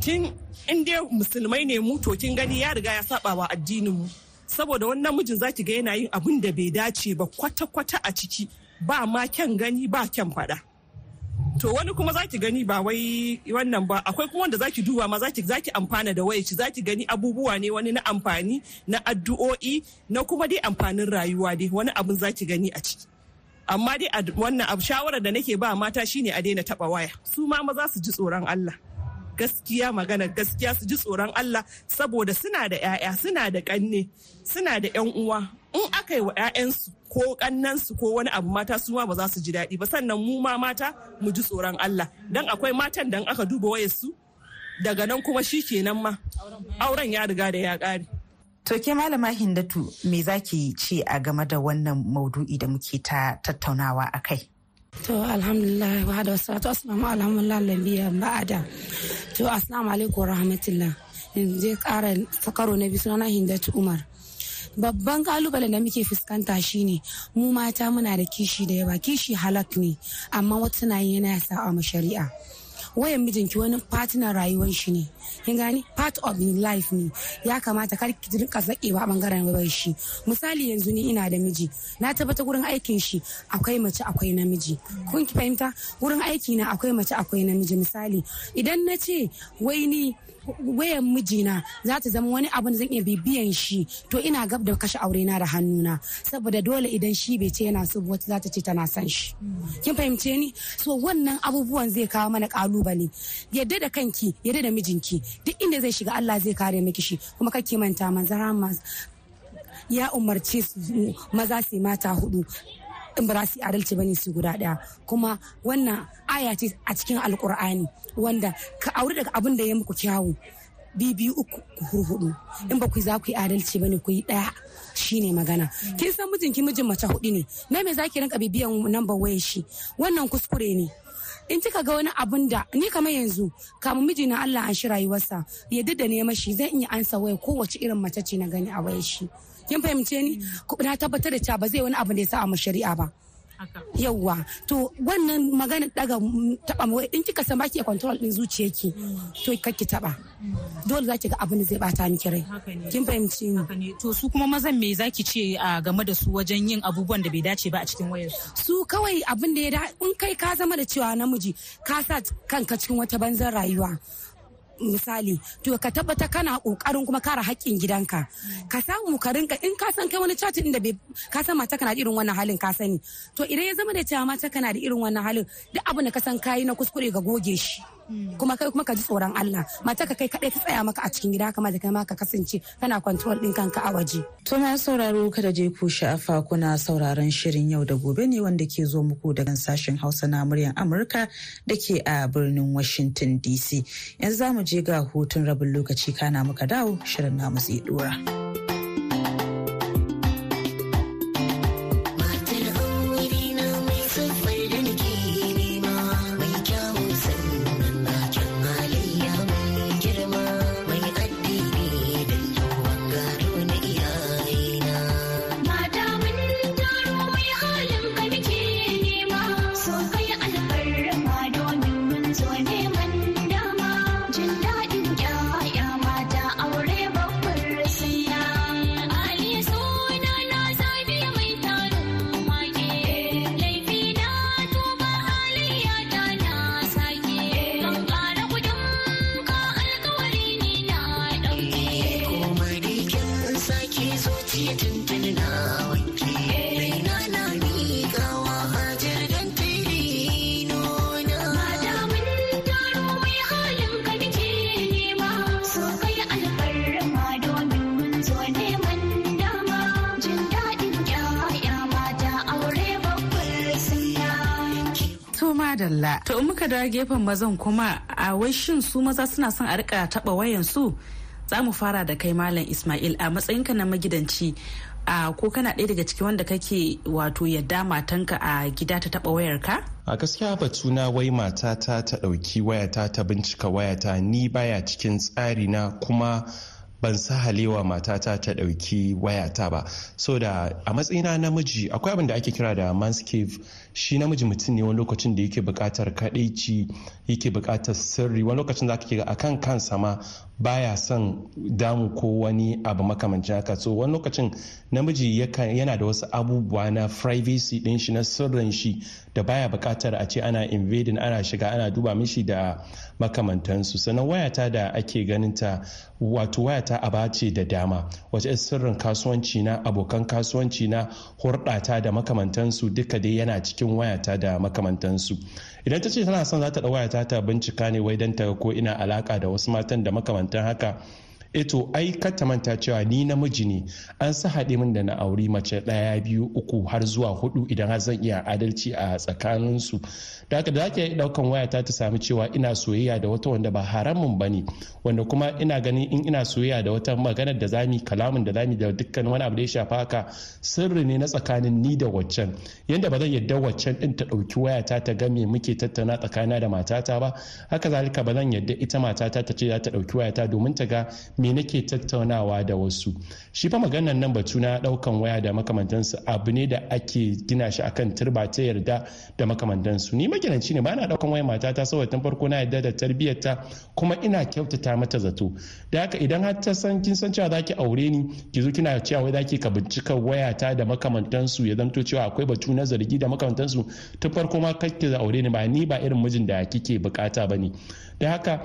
kin 0.00 0.32
in 0.68 0.84
dai 0.84 1.00
musulmai 1.10 1.64
ne 1.66 1.78
mu 1.78 1.98
to 1.98 2.10
kin 2.16 2.34
gani 2.36 2.60
ya 2.60 2.72
riga 2.74 2.92
ya 2.92 3.02
saba 3.02 3.34
wa 3.34 3.46
addinin 3.50 3.92
mu 3.92 4.08
saboda 4.46 4.86
wannan 4.86 5.14
mijin 5.16 5.36
zaki 5.36 5.62
ga 5.64 5.72
yana 5.72 5.94
yin 5.94 6.08
abin 6.12 6.40
da 6.40 6.52
bai 6.52 6.70
dace 6.70 7.14
ba 7.14 7.26
kwata 7.26 7.66
kwata 7.66 7.98
a 8.02 8.12
ciki 8.12 8.48
ba 8.80 9.06
ma 9.06 9.26
kyan 9.26 9.56
gani 9.56 9.86
ba 9.88 10.06
kyan 10.08 10.30
fada 10.30 10.56
to 11.58 11.72
wani 11.72 11.92
kuma 11.94 12.12
zaki 12.12 12.38
gani 12.38 12.64
ba 12.64 12.80
wai 12.80 13.40
wannan 13.46 13.86
ba 13.86 14.02
akwai 14.04 14.28
kuma 14.30 14.42
wanda 14.42 14.56
zaki 14.58 14.82
duba 14.82 15.08
ma 15.08 15.18
zaki 15.18 15.42
zaki 15.42 15.70
amfana 15.70 16.14
da 16.14 16.22
wayaci 16.24 16.54
zaki 16.54 16.82
gani 16.82 17.04
abubuwa 17.06 17.58
ne 17.60 17.70
wani 17.70 17.92
na 17.92 18.04
amfani 18.04 18.62
na 18.86 18.98
addu'o'i 19.04 19.82
na 20.08 20.24
kuma 20.24 20.48
dai 20.48 20.58
amfanin 20.62 21.06
rayuwa 21.10 21.56
dai 21.56 21.68
wani 21.72 21.90
abin 21.94 22.16
zaki 22.16 22.46
gani 22.46 22.70
a 22.70 22.80
ciki. 22.80 23.06
Amma 23.68 23.98
dai 23.98 24.08
wannan 24.36 24.66
abu 24.68 24.82
da 25.22 25.30
nake 25.30 25.56
ba 25.58 25.76
mata 25.76 26.06
shine 26.06 26.30
a 26.30 26.42
daina 26.42 26.62
taba 26.62 26.88
waya. 26.88 27.10
Su 27.24 27.46
ma 27.46 27.62
maza 27.62 27.88
su 27.92 28.00
ji 28.00 28.10
tsoron 28.12 28.46
Allah. 28.48 28.74
Gaskiya 29.40 29.88
magana 29.98 30.26
gaskiya 30.36 30.70
su 30.78 30.84
ji 30.90 30.96
tsoron 31.00 31.32
Allah 31.40 31.62
saboda 31.96 32.32
suna 32.40 32.68
da 32.72 32.76
'ya'ya 32.76 33.10
suna 33.22 33.42
da 33.54 33.60
kanne 33.68 34.00
suna 34.52 34.72
da 34.82 34.88
'yan 34.94 35.08
uwa. 35.22 35.38
In 35.78 35.86
aka 35.98 36.14
yi 36.14 36.20
wa 36.28 36.32
'ya'yansu 36.38 36.88
ko 37.12 37.22
kannansu 37.40 37.90
ko 38.00 38.06
wani 38.20 38.30
abu 38.38 38.48
mata 38.56 38.74
su 38.78 38.92
ma 38.96 39.06
ba 39.08 39.14
za 39.18 39.26
su 39.32 39.38
ji 39.44 39.52
daɗi 39.56 39.74
ba. 39.80 39.86
Sannan 39.92 40.18
mu 40.26 40.34
ma 40.44 40.52
mata 40.64 40.86
mu 41.22 41.28
ji 41.34 41.42
tsoron 41.46 41.76
Allah. 41.86 42.08
Dan 42.32 42.46
akwai 42.52 42.72
matan 42.80 43.06
da 43.12 43.18
aka 43.32 43.44
duba 43.50 43.68
wayarsu 43.72 44.08
daga 44.84 45.04
nan 45.08 45.22
kuma 45.24 45.42
shi 45.48 45.58
kenan 45.68 45.98
ma. 46.04 46.12
Auren 46.84 47.12
ya 47.14 47.22
riga 47.30 47.46
da 47.54 47.58
ya 47.66 47.74
ƙare. 47.82 48.04
To 48.66 48.78
ke 48.78 48.92
malama 48.94 49.30
Hindatu 49.32 49.82
me 50.10 50.18
zaki 50.22 50.74
ce 50.82 51.02
a 51.06 51.16
game 51.24 51.44
da 51.50 51.56
wannan 51.56 51.98
maudu'i 52.14 52.58
da 52.60 52.66
muke 52.72 52.96
ta 53.02 53.20
tattaunawa 53.44 54.04
a 54.12 54.20
kai? 54.20 54.40
To 54.90 55.14
alhamdulillah 55.22 56.04
wa 56.08 56.22
da 56.22 56.32
wasu 56.34 56.52
assalamu 56.52 57.06
alhamdulillah 57.06 57.60
lambiya 57.62 58.10
ba'ada. 58.10 58.66
To 59.38 59.46
assalamu 59.46 59.90
alaikum 59.94 60.26
rahmatullah. 60.26 60.92
Zai 61.34 61.76
kara 61.78 62.10
sakaro 62.42 62.74
na 62.76 62.86
biyu 62.90 62.98
sunana 62.98 63.30
Hindatu 63.30 63.70
Umar. 63.78 64.02
babban 64.76 65.24
kalubalen 65.24 65.70
da 65.72 65.78
muke 65.80 66.04
fuskanta 66.06 66.54
shine 66.62 67.02
mu 67.34 67.52
mata 67.52 67.90
muna 67.90 68.16
da 68.16 68.22
kishi 68.24 68.66
da 68.66 68.74
yawa 68.74 68.98
kishi 69.02 69.34
halak 69.34 69.76
ne 69.76 69.96
amma 70.32 70.56
wata 70.62 70.86
na 70.86 71.02
yana 71.02 71.40
sa 71.42 71.66
a 71.66 71.70
shari'a 71.82 72.30
wayan 72.96 73.20
mijinki 73.24 73.58
wani 73.58 73.78
partner 73.90 74.34
rayuwar 74.34 74.72
shi 74.72 74.90
ne. 74.92 75.08
Kin 75.44 75.56
gani 75.56 75.84
part 75.96 76.18
of 76.22 76.38
your 76.40 76.54
life 76.56 76.92
ne. 76.92 77.10
Ya 77.44 77.60
kamata 77.60 77.96
kar 77.98 78.12
ki 78.12 78.38
rinka 78.38 78.60
zakewa 78.60 79.06
ɓangaren 79.06 79.52
bai 79.52 79.68
shi. 79.68 79.94
Misali 80.26 80.70
yanzu 80.70 80.92
ni 80.92 81.10
ina 81.10 81.30
da 81.30 81.38
miji. 81.38 81.70
Na 82.00 82.12
tabbata 82.14 82.44
gurin 82.44 82.64
aikin 82.64 83.00
shi 83.00 83.22
akwai 83.50 83.78
mace 83.80 84.02
akwai 84.04 84.32
namiji. 84.34 84.78
Kun 85.10 85.26
ki 85.26 85.34
fahimta? 85.34 85.72
Gurin 86.00 86.20
aiki 86.22 86.56
na 86.56 86.70
akwai 86.72 86.92
mace 86.92 87.14
akwai 87.14 87.44
namiji. 87.44 87.76
Misali 87.76 88.22
idan 88.54 88.84
na 88.84 88.96
ce 88.96 89.30
wai 89.60 89.86
ni 89.86 90.16
wayan 90.58 91.04
mijina 91.04 91.62
za 91.84 92.00
ta 92.00 92.10
zama 92.10 92.28
wani 92.30 92.48
da 92.48 92.72
zan 92.72 92.88
iya 92.90 93.02
bibiyan 93.02 93.52
shi. 93.52 93.86
To 94.10 94.18
ina 94.20 94.46
gab 94.46 94.64
da 94.64 94.74
kashe 94.76 94.98
aure 94.98 95.24
na 95.24 95.38
da 95.38 95.46
hannuna. 95.46 96.00
Saboda 96.24 96.62
dole 96.62 96.88
idan 96.88 97.14
shi 97.14 97.38
bai 97.38 97.50
ce 97.50 97.64
yana 97.64 97.86
so 97.86 98.00
wata 98.00 98.26
za 98.26 98.38
ta 98.40 98.48
ce 98.48 98.60
tana 98.62 98.86
son 98.86 99.08
shi. 99.08 99.34
Kin 99.82 99.94
fahimce 99.94 100.36
ni? 100.38 100.52
So 100.76 100.96
wannan 100.98 101.38
abubuwan 101.42 101.90
zai 101.90 102.06
kawo 102.06 102.30
mana 102.30 102.46
ƙalubale 102.48 103.10
yadda 103.52 103.80
da 103.80 103.88
kanki 103.88 104.34
yadda 104.44 104.62
da 104.62 104.70
mijinki 104.70 105.22
duk 105.44 105.56
inda 105.60 105.80
zai 105.80 105.92
shiga 105.92 106.12
Allah 106.16 106.40
zai 106.40 106.54
kare 106.54 106.80
miki 106.80 107.02
shi. 107.02 107.18
Kuma 107.38 107.50
kake 107.50 107.76
manta 107.78 108.10
manzara 108.10 108.52
ya 109.90 110.10
umarce 110.12 110.62
su 110.62 111.14
maza 111.32 111.62
su 111.62 111.80
mata 111.80 112.10
huɗu 112.14 112.44
in 113.20 113.26
ba 113.28 113.34
za 113.34 113.46
su 113.46 113.58
yi 113.60 113.64
adalci 113.64 113.94
ba 113.96 114.04
ne 114.04 114.14
su 114.14 114.32
guda 114.32 114.56
ɗaya 114.56 114.78
kuma 115.06 115.38
wannan 115.64 116.08
aya 116.28 116.56
ce 116.56 116.72
a 116.88 116.94
cikin 116.94 117.20
alkur'ani 117.20 117.86
wanda 118.16 118.54
ka 118.80 118.90
auri 118.96 119.14
daga 119.14 119.30
abin 119.36 119.56
da 119.56 119.64
ya 119.64 119.74
muku 119.76 119.92
kyawu 119.94 120.34
biyu 120.96 121.32
uku 121.36 121.60
huɗu 121.92 122.34
in 122.70 122.78
ba 122.80 122.88
ku 122.88 123.00
za 123.00 123.18
ku 123.18 123.30
yi 123.30 123.36
adalci 123.36 123.78
ba 123.78 123.86
ne 123.88 123.98
ku 123.98 124.10
yi 124.10 124.22
ɗaya 124.26 124.50
shine 124.94 125.32
magana. 125.32 125.70
Kin 125.98 126.12
san 126.12 126.26
mijinki 126.30 126.62
mijin 126.62 126.86
mace 126.86 127.06
huɗu 127.06 127.30
ne. 127.32 127.46
Na 127.70 127.82
me 127.82 127.94
zaki 127.94 128.20
rinka 128.20 128.38
bibiyan 128.38 128.90
number 128.90 129.14
wayar 129.14 129.38
shi? 129.40 129.64
Wannan 129.98 130.28
kuskure 130.28 130.74
ne. 130.74 130.90
In 131.48 131.60
kika 131.60 131.82
ga 131.86 131.94
wani 131.94 132.10
abun 132.18 132.48
da 132.50 132.64
ni 132.74 132.90
kamar 132.90 133.12
yanzu 133.12 133.50
kamun 133.80 134.06
miji 134.06 134.26
na 134.26 134.42
Allah 134.42 134.66
an 134.68 134.74
shi 134.74 134.88
rayuwarsa 134.88 135.44
yadda 135.70 135.94
da 135.96 136.06
ne 136.08 136.22
mashi 136.22 136.54
zan 136.54 136.74
iya 136.74 136.88
ansa 136.90 137.18
waya 137.18 137.36
kowace 137.38 137.78
irin 137.80 137.98
mace 137.98 138.22
ce 138.26 138.36
na 138.36 138.46
gani 138.46 138.70
a 138.70 138.82
wayar 138.82 139.02
shi. 139.02 139.28
Kin 139.70 139.80
fahimce 139.82 140.18
ni? 140.22 140.32
Na 140.82 140.96
tabbatar 140.98 141.30
da 141.30 141.38
cewa 141.38 141.58
ba 141.62 141.68
zai 141.70 141.80
wani 141.82 141.94
abu 141.94 142.12
da 142.14 142.20
ya 142.20 142.26
sa 142.26 142.42
a 142.42 142.56
shari'a 142.58 142.96
ba. 142.98 143.06
Yauwa. 143.94 144.44
To 144.66 144.90
wannan 144.98 145.52
magana 145.52 145.86
daga 145.94 146.16
taba 146.66 146.86
mai 146.88 147.06
in 147.12 147.22
kika 147.22 147.44
san 147.44 147.58
baki 147.58 147.84
control 147.84 148.16
din 148.16 148.30
zuciyarki 148.32 148.88
to 149.44 149.52
ki 149.56 149.84
taba 149.84 150.16
dole 150.88 151.04
zaki 151.06 151.28
ga 151.28 151.36
abin 151.36 151.58
da 151.60 151.64
zai 151.64 151.78
bata 151.78 152.08
miki 152.08 152.30
rai. 152.30 152.44
Kin 152.90 153.04
fahimci 153.04 153.52
ni? 153.76 153.92
To 154.00 154.12
su 154.14 154.28
kuma 154.30 154.46
mazan 154.46 154.78
me 154.80 154.94
zaki 154.94 155.22
ce 155.22 155.56
a 155.60 155.80
game 155.82 156.02
da 156.04 156.14
su 156.14 156.30
wajen 156.32 156.68
yin 156.68 156.80
abubuwan 156.80 157.22
da 157.22 157.28
bai 157.30 157.42
dace 157.42 157.70
ba 157.70 157.80
a 157.82 157.84
cikin 157.86 158.08
wayar 158.10 158.30
su 158.56 158.84
kawai 158.88 159.20
abin 159.28 159.54
da 159.54 159.60
ya 159.60 159.70
da 159.70 159.82
in 160.00 160.14
kai 160.16 160.34
ka 160.34 160.54
zama 160.56 160.76
da 160.76 160.82
cewa 160.84 161.12
namiji 161.14 161.52
ka 161.86 162.00
sa 162.02 162.16
kanka 162.48 162.74
cikin 162.80 162.96
wata 162.96 163.18
banzan 163.20 163.52
rayuwa. 163.52 163.98
Misali 164.80 165.38
to 165.62 165.76
ka 165.78 165.90
tabbata 165.90 166.28
kana 166.30 166.58
ƙoƙarin 166.60 167.06
kuma 167.06 167.20
kare 167.20 167.42
haƙƙin 167.42 167.78
gidanka. 167.80 168.26
Ka 168.68 168.80
samu 168.80 169.18
ka 169.20 169.30
rinka 169.32 169.56
in 169.62 169.76
ka 169.76 169.90
san 169.92 170.08
kai 170.08 170.18
wani 170.18 170.34
chatin 170.34 170.72
da 170.72 170.78
bai 170.80 170.96
ka 171.30 171.42
san 171.42 171.56
mata 171.56 171.76
kana 171.78 171.94
da 171.94 172.00
irin 172.00 172.14
wannan 172.16 172.34
halin 172.36 172.58
ka 172.58 172.72
sani. 172.72 173.00
To 173.36 173.44
idan 173.44 173.66
ya 173.66 173.74
zama 173.74 173.92
da 173.92 174.00
cewa 174.00 174.26
mata 174.26 174.48
kana 174.50 174.72
da 174.72 174.78
irin 174.80 174.98
wannan 174.98 175.22
halin 175.22 175.46
duk 175.74 175.84
abin 175.84 176.04
da 176.04 176.10
ka 176.10 176.20
san 176.20 176.38
kayi 176.38 176.64
na 176.64 176.74
kuskure 176.74 177.12
ga 177.12 177.20
goge 177.20 177.56
shi. 177.58 177.82
Kuma 178.38 178.56
kai 178.56 178.70
kuma 178.70 178.84
ka 178.84 178.94
ji 178.94 179.02
tsoron 179.02 179.32
Allah. 179.36 179.64
Mata 179.84 180.06
ka 180.06 180.14
kai 180.14 180.28
kadai 180.28 180.50
ta 180.52 180.60
tsaya 180.60 180.84
maka 180.84 181.02
a 181.04 181.08
cikin 181.10 181.32
gida 181.32 181.52
kamar 181.54 181.72
da 181.72 181.78
kai 181.78 181.90
ma 181.90 182.04
ka 182.04 182.14
kasance 182.14 182.60
kana 182.80 183.00
control 183.00 183.38
din 183.40 183.52
kanka 183.52 183.80
a 183.84 183.92
waje. 183.92 184.24
To 184.44 184.58
na 184.58 184.76
sauraro 184.76 185.30
kada 185.32 185.52
je 185.52 185.70
ku 185.70 185.88
sha'afa 185.88 186.42
kuna 186.48 186.76
sauraron 186.78 187.30
shirin 187.30 187.70
yau 187.70 187.84
da 187.84 187.94
gobe 187.94 188.26
ne 188.26 188.40
wanda 188.40 188.64
ke 188.66 188.84
zo 188.86 189.02
muku 189.02 189.34
daga 189.34 189.52
sashen 189.56 189.98
Hausa 189.98 190.26
na 190.28 190.44
muryar 190.44 190.74
Amurka 190.74 191.28
da 191.66 191.74
ke 191.76 192.00
a 192.06 192.28
birnin 192.28 192.72
Washington 192.72 193.38
DC 193.40 193.84
yanzu 194.20 194.36
za 194.36 194.52
mu 194.52 194.62
je 194.64 194.82
ga 194.82 195.04
hutun 195.04 195.46
rabin 195.46 195.72
lokaci 195.72 196.16
kana 196.16 196.44
muka 196.44 196.66
dawo 196.66 196.98
shirin 197.04 197.36
namu 197.36 197.58
zai 197.60 197.80
dora. 197.84 198.79
Muka 266.60 266.68
dawo 266.76 266.88
gefen 266.90 267.22
mazan 267.24 267.56
kuma 267.56 268.02
a 268.08 268.36
wai 268.36 268.52
shin 268.52 268.82
su 268.82 269.00
maza 269.00 269.26
suna 269.26 269.50
son 269.50 269.66
a 269.66 269.76
riƙa 269.78 270.10
taba 270.10 270.32
wayan 270.36 270.62
su? 270.64 270.94
Za 271.46 271.62
mu 271.62 271.72
fara 271.72 272.04
da 272.04 272.14
kai 272.16 272.32
Malam 272.34 272.66
Ismail 272.68 273.16
a 273.18 273.30
matsayinka 273.30 273.74
na 273.74 273.84
magidanci 273.86 274.54
a 275.06 275.32
ko 275.32 275.48
kana 275.50 275.72
ɗaya 275.72 275.88
daga 275.88 276.04
cikin 276.04 276.24
wanda 276.26 276.44
kake 276.44 276.98
wato 277.06 277.46
yadda 277.48 277.82
matanka 277.84 278.36
a 278.42 278.70
gida 278.70 279.00
ta 279.00 279.08
taba 279.08 279.30
wayarka? 279.32 279.82
a 280.06 280.16
gaskiya 280.18 280.58
batuna 280.60 281.08
wai 281.10 281.30
matata 281.30 282.04
ta 282.04 282.16
ɗauki 282.20 282.60
wayata 282.60 283.08
ta 283.10 283.22
bincika 283.24 283.68
wayata 283.72 284.20
ni 284.20 284.48
baya 284.48 284.82
cikin 284.84 285.16
tsari 285.18 285.66
na 285.66 285.92
kuma 285.92 286.44
ban 287.02 287.16
sa 287.16 287.34
halewa 287.34 287.84
matata 287.84 288.38
ta 288.40 288.52
ɗauki 288.54 289.14
wayata 289.20 289.70
ba. 289.70 289.84
So 290.16 290.38
da 290.38 290.70
a 290.86 290.92
matsayina 290.94 291.38
namiji 291.38 291.88
akwai 291.90 292.12
abin 292.12 292.26
da 292.26 292.34
ake 292.34 292.50
kira 292.52 292.74
da 292.74 292.92
manscave 292.92 293.58
shi 293.92 294.18
namiji 294.18 294.44
mutum 294.44 294.74
ne 294.74 294.82
wani 294.82 294.98
lokacin 294.98 295.34
da 295.34 295.42
yake 295.42 295.60
buƙatar 295.62 296.14
kaɗaici 296.14 296.88
yake 297.26 297.50
buƙatar 297.50 297.94
sirri. 297.94 298.42
Wani 298.42 298.62
lokacin 298.62 298.88
za 298.88 298.96
ka 298.96 299.16
ga 299.16 299.24
akan 299.24 299.60
kansa 299.60 299.98
ma 299.98 300.18
baya 300.60 300.96
son 300.96 301.48
damu 301.56 302.10
ko 302.14 302.26
wani 302.40 302.78
abu 302.84 303.02
makamancin 303.02 303.54
haka. 303.54 303.76
So 303.76 303.96
wani 303.96 304.12
lokacin 304.12 304.50
namiji 304.92 305.38
yana 305.40 305.96
da 305.96 306.06
wasu 306.06 306.26
abubuwa 306.32 306.90
na 306.90 307.08
privacy 307.08 307.80
din 307.80 307.98
shi 307.98 308.12
na 308.12 308.20
sirrin 308.24 308.70
shi 308.72 309.02
da 309.34 309.42
baya 309.42 309.68
buƙatar 309.68 310.14
a 310.20 310.26
ce 310.28 310.40
ana 310.42 310.64
invading 310.66 311.18
ana 311.18 311.42
shiga 311.42 311.70
ana 311.72 311.90
duba 311.90 312.14
mishi 312.14 312.42
da 312.44 312.76
makamantansu. 313.18 313.98
Sannan 313.98 314.26
wayata 314.26 314.70
da 314.70 314.88
ake 314.94 315.24
ganin 315.26 315.54
ta 315.54 315.80
wato 316.20 316.62
wayata 316.64 316.98
a 317.02 317.28
ce 317.32 317.50
da 317.50 317.64
dama. 317.64 318.10
Wace 318.32 318.56
sirrin 318.56 318.96
kasuwanci 318.98 319.62
na 319.64 319.82
abokan 319.84 320.26
kasuwanci 320.26 320.88
na 320.88 321.08
hurɗata 321.42 322.02
da 322.02 322.10
makamantansu 322.12 322.90
duka 322.94 323.18
dai 323.18 323.36
yana 323.38 323.62
cikin 323.62 323.88
wayata 323.96 324.38
da 324.38 324.58
makamantansu. 324.58 325.38
Idan 325.86 326.00
ta 326.02 326.08
ce 326.10 326.24
tana 326.24 326.44
son 326.44 326.60
za 326.60 326.70
ta 326.70 326.80
wayata 326.82 327.24
ta 327.26 327.40
bincika 327.40 327.90
ne 327.90 328.00
wai 328.00 328.16
don 328.16 328.34
ta 328.36 328.52
ko 328.54 328.70
ina 328.72 328.92
alaka 328.98 329.38
da 329.38 329.48
wasu 329.48 329.70
matan 329.70 330.02
da 330.04 330.10
makamantan 330.50 330.64
haka. 330.66 331.00
Eto 331.52 331.90
ai 331.92 332.12
ta 332.12 332.46
manta 332.46 332.76
cewa 332.76 333.04
ni 333.04 333.24
namiji 333.24 333.64
ne. 333.66 333.84
An 334.20 334.32
sa 334.32 334.48
haɗe 334.48 334.76
min 334.78 334.92
da 334.92 335.02
na 335.02 335.14
auri 335.18 335.48
mace 335.48 335.80
ɗaya 335.80 336.22
biyu 336.22 336.50
uku 336.54 336.84
har 336.86 337.02
zuwa 337.04 337.30
huɗu 337.34 337.66
idan 337.68 337.88
har 337.88 337.98
zan 338.00 338.22
iya 338.24 338.42
adalci 338.46 338.92
a 338.94 339.16
tsakaninsu. 339.16 340.00
Da 340.48 340.56
haka 340.56 340.70
da 340.70 340.80
zaki 340.88 341.14
ɗaukan 341.16 341.46
wayata 341.50 341.82
ta 341.84 341.92
sami 341.92 342.18
cewa 342.18 342.48
ina 342.54 342.74
soyayya 342.74 343.18
da 343.20 343.28
wata 343.28 343.50
wanda 343.50 343.70
ba 343.70 343.82
haramun 343.82 344.38
ba 344.38 344.48
ne 344.48 344.64
wanda 345.04 345.24
kuma 345.24 345.50
ina 345.60 345.80
ganin 345.80 346.10
in 346.10 346.26
ina 346.28 346.44
soyayya 346.44 346.82
da 346.84 346.92
wata 346.92 347.16
maganar 347.16 347.58
da 347.58 347.66
zami 347.66 348.00
kalamin 348.00 348.44
da 348.44 348.52
zami 348.52 348.76
da 348.76 348.92
dukkan 348.92 349.26
wani 349.26 349.44
abu 349.44 349.56
da 349.56 349.62
ya 349.62 349.68
shafa 349.68 349.96
haka 349.96 350.26
sirri 350.60 351.04
ne 351.04 351.18
na 351.18 351.26
tsakanin 351.26 351.82
ni 351.82 351.96
da 351.96 352.06
waccan. 352.06 352.54
Yanda 352.88 353.10
ba 353.10 353.18
zan 353.18 353.32
yadda 353.32 353.56
waccan 353.60 353.96
din 354.00 354.14
ta 354.16 354.24
ɗauki 354.24 354.58
wayata 354.60 355.00
ta 355.04 355.14
ga 355.14 355.28
me 355.28 355.46
muke 355.46 355.74
tattauna 355.76 356.16
tsakanina 356.18 356.60
da 356.60 356.68
matata 356.68 357.18
ba 357.20 357.34
haka 357.70 357.90
zalika 357.90 358.22
ba 358.24 358.34
zan 358.34 358.52
yadda 358.52 358.74
ita 358.78 358.98
matata 358.98 359.42
ta 359.42 359.54
ce 359.54 359.68
za 359.68 359.78
ta 359.80 359.90
ɗauki 359.90 360.16
wayata 360.16 360.46
domin 360.46 360.74
ta 360.74 360.84
ga 360.86 361.06
me 361.40 361.52
nake 361.52 361.82
tattaunawa 361.82 362.64
da 362.64 362.76
wasu. 362.76 363.14
Shi 363.52 363.68
fa 363.68 363.78
maganar 363.78 364.14
nan 364.14 364.32
batu 364.32 364.60
na 364.60 364.78
ɗaukan 364.78 365.20
waya 365.20 365.40
da 365.40 365.52
makamantansu 365.52 366.18
abu 366.26 366.52
ne 366.52 366.66
da 366.66 366.78
ake 366.90 367.36
gina 367.48 367.70
shi 367.70 367.82
akan 367.82 368.14
turba 368.14 368.46
ta 368.50 368.62
yarda 368.62 369.06
da 369.38 369.46
makamantansu. 369.46 370.16
Ni 370.16 370.28
magidanci 370.28 370.74
ne 370.74 370.80
ba 370.80 370.94
na 370.96 371.06
ɗaukan 371.06 371.30
waya 371.30 371.44
matata 371.44 371.84
saboda 371.86 372.10
tun 372.10 372.20
farko 372.20 372.48
na 372.48 372.56
yarda 372.56 372.82
da 372.82 372.92
tarbiyyarta 372.92 373.64
kuma 373.94 374.16
ina 374.22 374.44
kyautata 374.44 374.96
mata 374.96 375.18
zato. 375.18 375.52
Da 375.90 376.00
haka 376.00 376.18
idan 376.18 376.42
har 376.42 376.60
ta 376.60 376.72
san 376.74 377.02
kin 377.02 377.14
san 377.16 377.32
cewa 377.32 377.50
zaki 377.50 377.72
aure 377.74 378.10
ni 378.10 378.28
ki 378.52 378.62
zo 378.62 378.70
kina 378.70 379.00
cewa 379.00 379.22
wai 379.22 379.32
zaki 379.32 379.58
ka 379.58 379.70
bincika 379.70 380.14
wayata 380.14 380.74
da 380.76 380.84
makamantansu 380.84 381.66
ya 381.66 381.74
zanto 381.76 382.02
cewa 382.02 382.24
akwai 382.24 382.46
batu 382.46 382.72
na 382.74 382.84
zargi 382.84 383.18
da 383.18 383.28
makamantansu 383.28 383.86
tun 384.20 384.30
farko 384.32 384.60
ma 384.60 384.72
kake 384.74 385.14
aure 385.16 385.42
ni 385.42 385.48
ba 385.48 385.66
ni 385.66 385.86
ba 385.86 385.98
irin 386.00 386.22
mijin 386.22 386.46
da 386.46 386.64
kike 386.64 386.98
buƙata 386.98 387.48
ba 387.48 387.56
ne 387.56 387.72
da 388.18 388.30
haka 388.30 388.60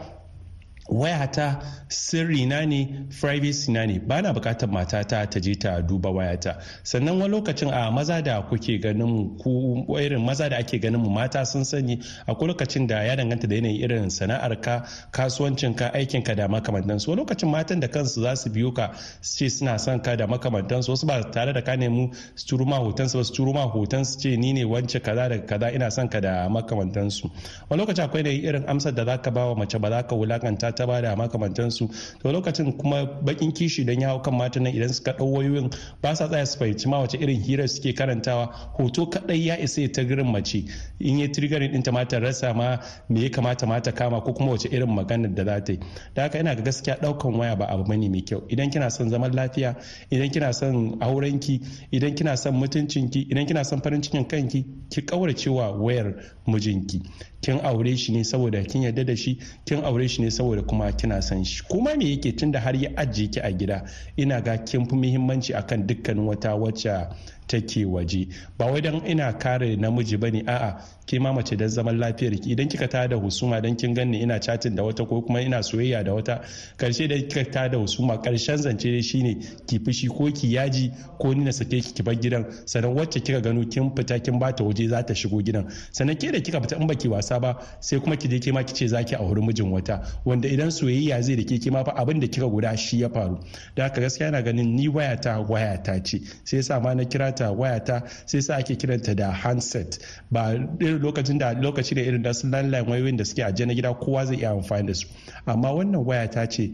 wayata 0.89 1.62
sirri 1.88 2.46
na 2.46 2.65
ne 2.65 3.08
privacy 3.20 3.72
na 3.72 3.86
ne. 3.86 4.00
Bana 4.00 4.34
buƙatar 4.34 4.70
matata 4.70 5.30
ta 5.30 5.39
je 5.39 5.56
ta 5.56 5.82
duba 5.82 6.10
wayata. 6.10 6.62
Sannan 6.84 7.20
wani 7.20 7.34
lokacin 7.34 7.72
a 7.72 7.92
maza 7.92 8.22
da 8.22 8.42
kuke 8.42 8.82
ganin 8.82 9.38
ku 9.39 9.86
irin 9.98 10.22
maza 10.25 10.50
da 10.50 10.58
ake 10.58 10.80
ganin 10.80 11.00
mu 11.01 11.10
mata 11.10 11.46
sun 11.46 11.63
sani 11.65 11.98
akwai 12.27 12.48
lokacin 12.54 12.88
da 12.88 13.01
ya 13.04 13.15
danganta 13.15 13.48
da 13.48 13.56
yanayin 13.56 13.82
irin 13.84 14.10
sana'ar 14.10 14.62
ka 14.62 14.86
kasuwancin 15.12 15.75
ka 15.75 15.89
aikin 15.94 16.24
ka 16.24 16.34
da 16.36 16.48
makamantan 16.48 17.00
su 17.00 17.15
lokacin 17.15 17.50
matan 17.50 17.80
da 17.80 17.88
kansu 17.88 18.22
za 18.22 18.36
su 18.36 18.50
biyo 18.50 18.72
ka 18.74 18.94
su 19.22 19.38
ce 19.38 19.50
suna 19.50 19.77
son 19.80 20.00
ka 20.00 20.15
da 20.15 20.27
makamantan 20.27 20.84
su 20.84 20.92
wasu 20.92 21.06
ba 21.08 21.22
tare 21.32 21.54
da 21.54 21.62
ka 21.62 21.75
nemi 21.75 22.12
su 22.36 22.46
turu 22.48 22.65
ma 22.65 22.77
hoton 22.77 23.10
su 23.10 23.18
ba 23.18 23.24
su 23.24 23.34
turu 23.34 23.54
ma 23.54 23.63
hoton 23.63 24.06
su 24.06 24.20
ce 24.20 24.36
ni 24.38 24.54
ne 24.54 24.63
wance 24.65 25.00
kaza 25.00 25.30
da 25.30 25.38
kaza 25.46 25.72
ina 25.72 25.89
son 25.92 26.08
ka 26.10 26.20
da 26.22 26.50
makamantan 26.50 27.10
su 27.12 27.30
wani 27.70 27.82
lokacin 27.82 28.04
akwai 28.06 28.24
irin 28.24 28.63
amsar 28.68 28.94
da 28.94 29.06
zaka 29.06 29.32
ba 29.32 29.46
wa 29.50 29.56
mace 29.56 29.80
ba 29.80 29.89
za 29.89 30.04
ka 30.04 30.15
wulaƙanta 30.15 30.75
ta 30.75 30.86
ba 30.86 31.01
da 31.01 31.15
makamantansu. 31.15 31.89
To 32.22 32.32
lokacin 32.32 32.77
kuma 32.77 33.05
bakin 33.05 33.51
kishi 33.51 33.86
don 33.86 34.00
ya 34.00 34.10
hau 34.10 34.20
kan 34.22 34.34
matan 34.38 34.63
nan 34.63 34.74
idan 34.74 34.89
suka 34.94 35.13
ɗau 35.13 35.34
wayoyin 35.38 35.70
ba 36.01 36.15
sa 36.15 36.27
tsaya 36.27 36.46
su 36.46 36.58
fahimci 36.60 36.88
ma 36.88 37.00
wace 37.00 37.15
irin 37.17 37.41
hirar 37.41 37.67
suke 37.67 37.94
karantawa. 37.96 38.48
Hoto 38.77 39.05
kadai 39.10 39.46
ya 39.48 39.55
isa 39.60 39.82
ya 39.82 39.88
tagirin 39.89 40.32
mace. 40.32 40.65
In 41.00 41.20
ya 41.20 41.27
triggering 41.27 41.72
ɗinta 41.72 41.91
mata 41.94 42.20
rasa 42.20 42.53
ma 42.53 42.77
me 43.10 43.22
ya 43.24 43.29
kamata 43.29 43.65
mata 43.67 43.91
kama 43.91 44.22
ko 44.22 44.34
kuma 44.34 44.51
wace 44.51 44.67
irin 44.72 44.89
maganar 44.89 45.34
da 45.36 45.44
za 45.46 45.62
ta 45.63 45.74
yi. 45.74 45.79
Da 46.13 46.24
haka 46.24 46.39
ina 46.39 46.55
ga 46.55 46.62
gaskiya 46.63 46.98
ɗaukan 47.01 47.38
waya 47.38 47.55
ba 47.55 47.65
abu 47.70 47.84
ba 47.84 47.96
ne 47.98 48.10
mai 48.10 48.22
kyau. 48.22 48.44
Idan 48.50 48.70
kina 48.72 48.89
son 48.89 49.10
zaman 49.10 49.32
lafiya 49.34 49.75
idan 50.12 50.29
kina 50.32 50.53
son 50.53 50.98
aurenki 51.01 51.62
idan 51.91 52.15
kina 52.15 52.38
son 52.38 52.53
mutuncinki 52.55 53.27
idan 53.32 53.46
kina 53.46 53.63
son 53.63 53.82
farin 53.82 54.01
cikin 54.01 54.25
kanki 54.27 54.65
ki 54.89 55.01
kaurace 55.01 55.50
wa 55.50 55.72
wayar 55.72 56.13
mijinki. 56.48 57.01
Kin 57.41 57.60
aure 57.63 57.96
shi 57.98 58.12
ne 58.12 58.24
saboda 58.24 58.63
kin 58.63 58.82
yarda 58.84 59.03
da 59.05 59.15
shi 59.15 59.38
kin 59.65 59.84
aure 59.84 60.08
shi 60.08 60.22
ne 60.22 60.29
saboda 60.29 60.62
kuma 60.67 60.91
kina 60.91 61.22
san 61.22 61.43
shi. 61.43 61.63
Kuma 61.69 61.95
me 61.95 62.05
yake 62.12 62.31
tunda 62.36 62.60
har 62.60 62.75
ya 62.75 62.89
ajiye 62.98 63.27
ki 63.31 63.39
a 63.39 63.51
gida 63.51 63.86
ina 64.17 64.41
ga 64.41 64.57
kin 64.57 64.86
fi 64.86 64.95
muhimmanci 64.95 65.53
akan 65.53 65.88
dukkanin 65.88 66.25
wata 66.27 66.55
wacce 66.55 67.07
take 67.48 67.86
waje. 67.86 68.27
Ba 68.57 68.65
wai 68.72 68.81
dan 68.81 69.01
ina 69.05 69.34
kare 69.34 69.75
namiji 69.75 70.17
ba 70.19 70.29
ne 70.31 70.43
a'a 70.48 70.81
ke 71.05 71.19
ma 71.19 71.31
mace 71.33 71.55
dan 71.55 71.69
zaman 71.69 71.97
lafiyar 72.00 72.33
ki. 72.41 72.51
Idan 72.55 72.67
kika 72.67 72.88
tada 72.88 73.09
da 73.09 73.15
husuma 73.17 73.62
dan 73.62 73.75
kin 73.75 73.93
ganni 73.93 74.21
ina 74.21 74.39
chatin 74.39 74.75
da 74.75 74.83
wata 74.83 75.05
ko 75.07 75.21
kuma 75.21 75.41
ina 75.41 75.57
soyayya 75.63 76.03
da 76.03 76.12
wata 76.13 76.41
ƙarshe 76.77 77.07
da 77.07 77.15
kika 77.15 77.51
tada 77.51 77.69
da 77.71 77.77
husuma 77.77 78.17
ƙarshen 78.17 78.57
zance 78.57 78.83
dai 78.83 79.01
shine 79.01 79.39
ki 79.67 79.79
fushi 79.79 80.07
ko 80.09 80.25
ki 80.31 80.53
yaji 80.55 80.91
ko 81.19 81.33
ni 81.33 81.43
na 81.45 81.51
sake 81.51 81.69
ki 81.81 81.93
ki 81.93 82.03
bar 82.03 82.15
gidan. 82.15 82.45
Sannan 82.65 82.95
wacce 82.95 83.19
kika 83.21 83.41
gano 83.41 83.63
kin 83.65 83.91
fita 83.95 84.19
kin 84.24 84.39
bata 84.39 84.63
waje 84.63 84.89
za 84.89 85.01
ta 85.03 85.13
shigo 85.13 85.41
gidan. 85.43 85.69
Sannan 85.91 86.15
ke 86.17 86.31
da 86.31 86.39
kika 86.39 86.62
fita 86.62 86.79
in 86.81 86.88
baki 86.88 87.07
wasa 87.09 87.39
ba 87.39 87.55
sai 87.79 88.00
kuma 88.00 88.15
ki 88.17 88.27
je 88.27 88.39
ke 88.39 88.51
ma 88.53 88.63
ki 88.63 88.74
ce 88.74 88.88
zaki 88.89 89.15
auri 89.15 89.41
mijin 89.41 89.69
wata. 89.71 90.01
Wanda 90.25 90.47
idan 90.50 90.71
soyayya 90.71 91.21
zai 91.21 91.35
da 91.35 91.43
ke 91.43 91.59
ke 91.62 91.71
ma 91.71 91.83
fa 91.83 91.91
abin 92.01 92.19
da 92.19 92.27
kika 92.27 92.50
guda 92.50 92.75
shi 92.77 93.01
ya 93.01 93.09
faru. 93.09 93.39
Da 93.75 93.83
haka 93.83 94.01
gaskiya 94.01 94.31
na 94.31 94.41
ganin 94.41 94.75
ni 94.75 94.88
wayata 94.88 95.38
wayata 95.47 96.01
ce. 96.03 96.21
Sai 96.43 96.57
yasa 96.57 96.79
ma 96.81 96.93
na 96.93 97.03
kira 97.03 97.31
ta 97.35 97.51
wayata 97.53 98.01
sai 98.25 98.39
sa 98.41 98.57
ake 98.57 98.75
kiranta 98.75 99.15
da 99.15 99.31
handset. 99.31 100.00
Ba 100.31 100.55
lokacin 100.99 101.37
da 101.37 101.53
lokaci 101.53 101.95
da 101.95 102.01
irin 102.01 102.21
da 102.21 102.33
su 102.33 102.47
landline 102.47 102.87
wayoyin 102.87 103.17
da 103.17 103.23
suke 103.25 103.43
a 103.43 103.51
na 103.65 103.73
gida 103.73 103.93
kowa 103.93 104.25
zai 104.25 104.37
iya 104.37 104.51
amfani 104.51 104.87
da 104.87 104.93
su. 104.93 105.07
Amma 105.45 105.71
wannan 105.71 106.05
wayata 106.05 106.47
ce 106.49 106.71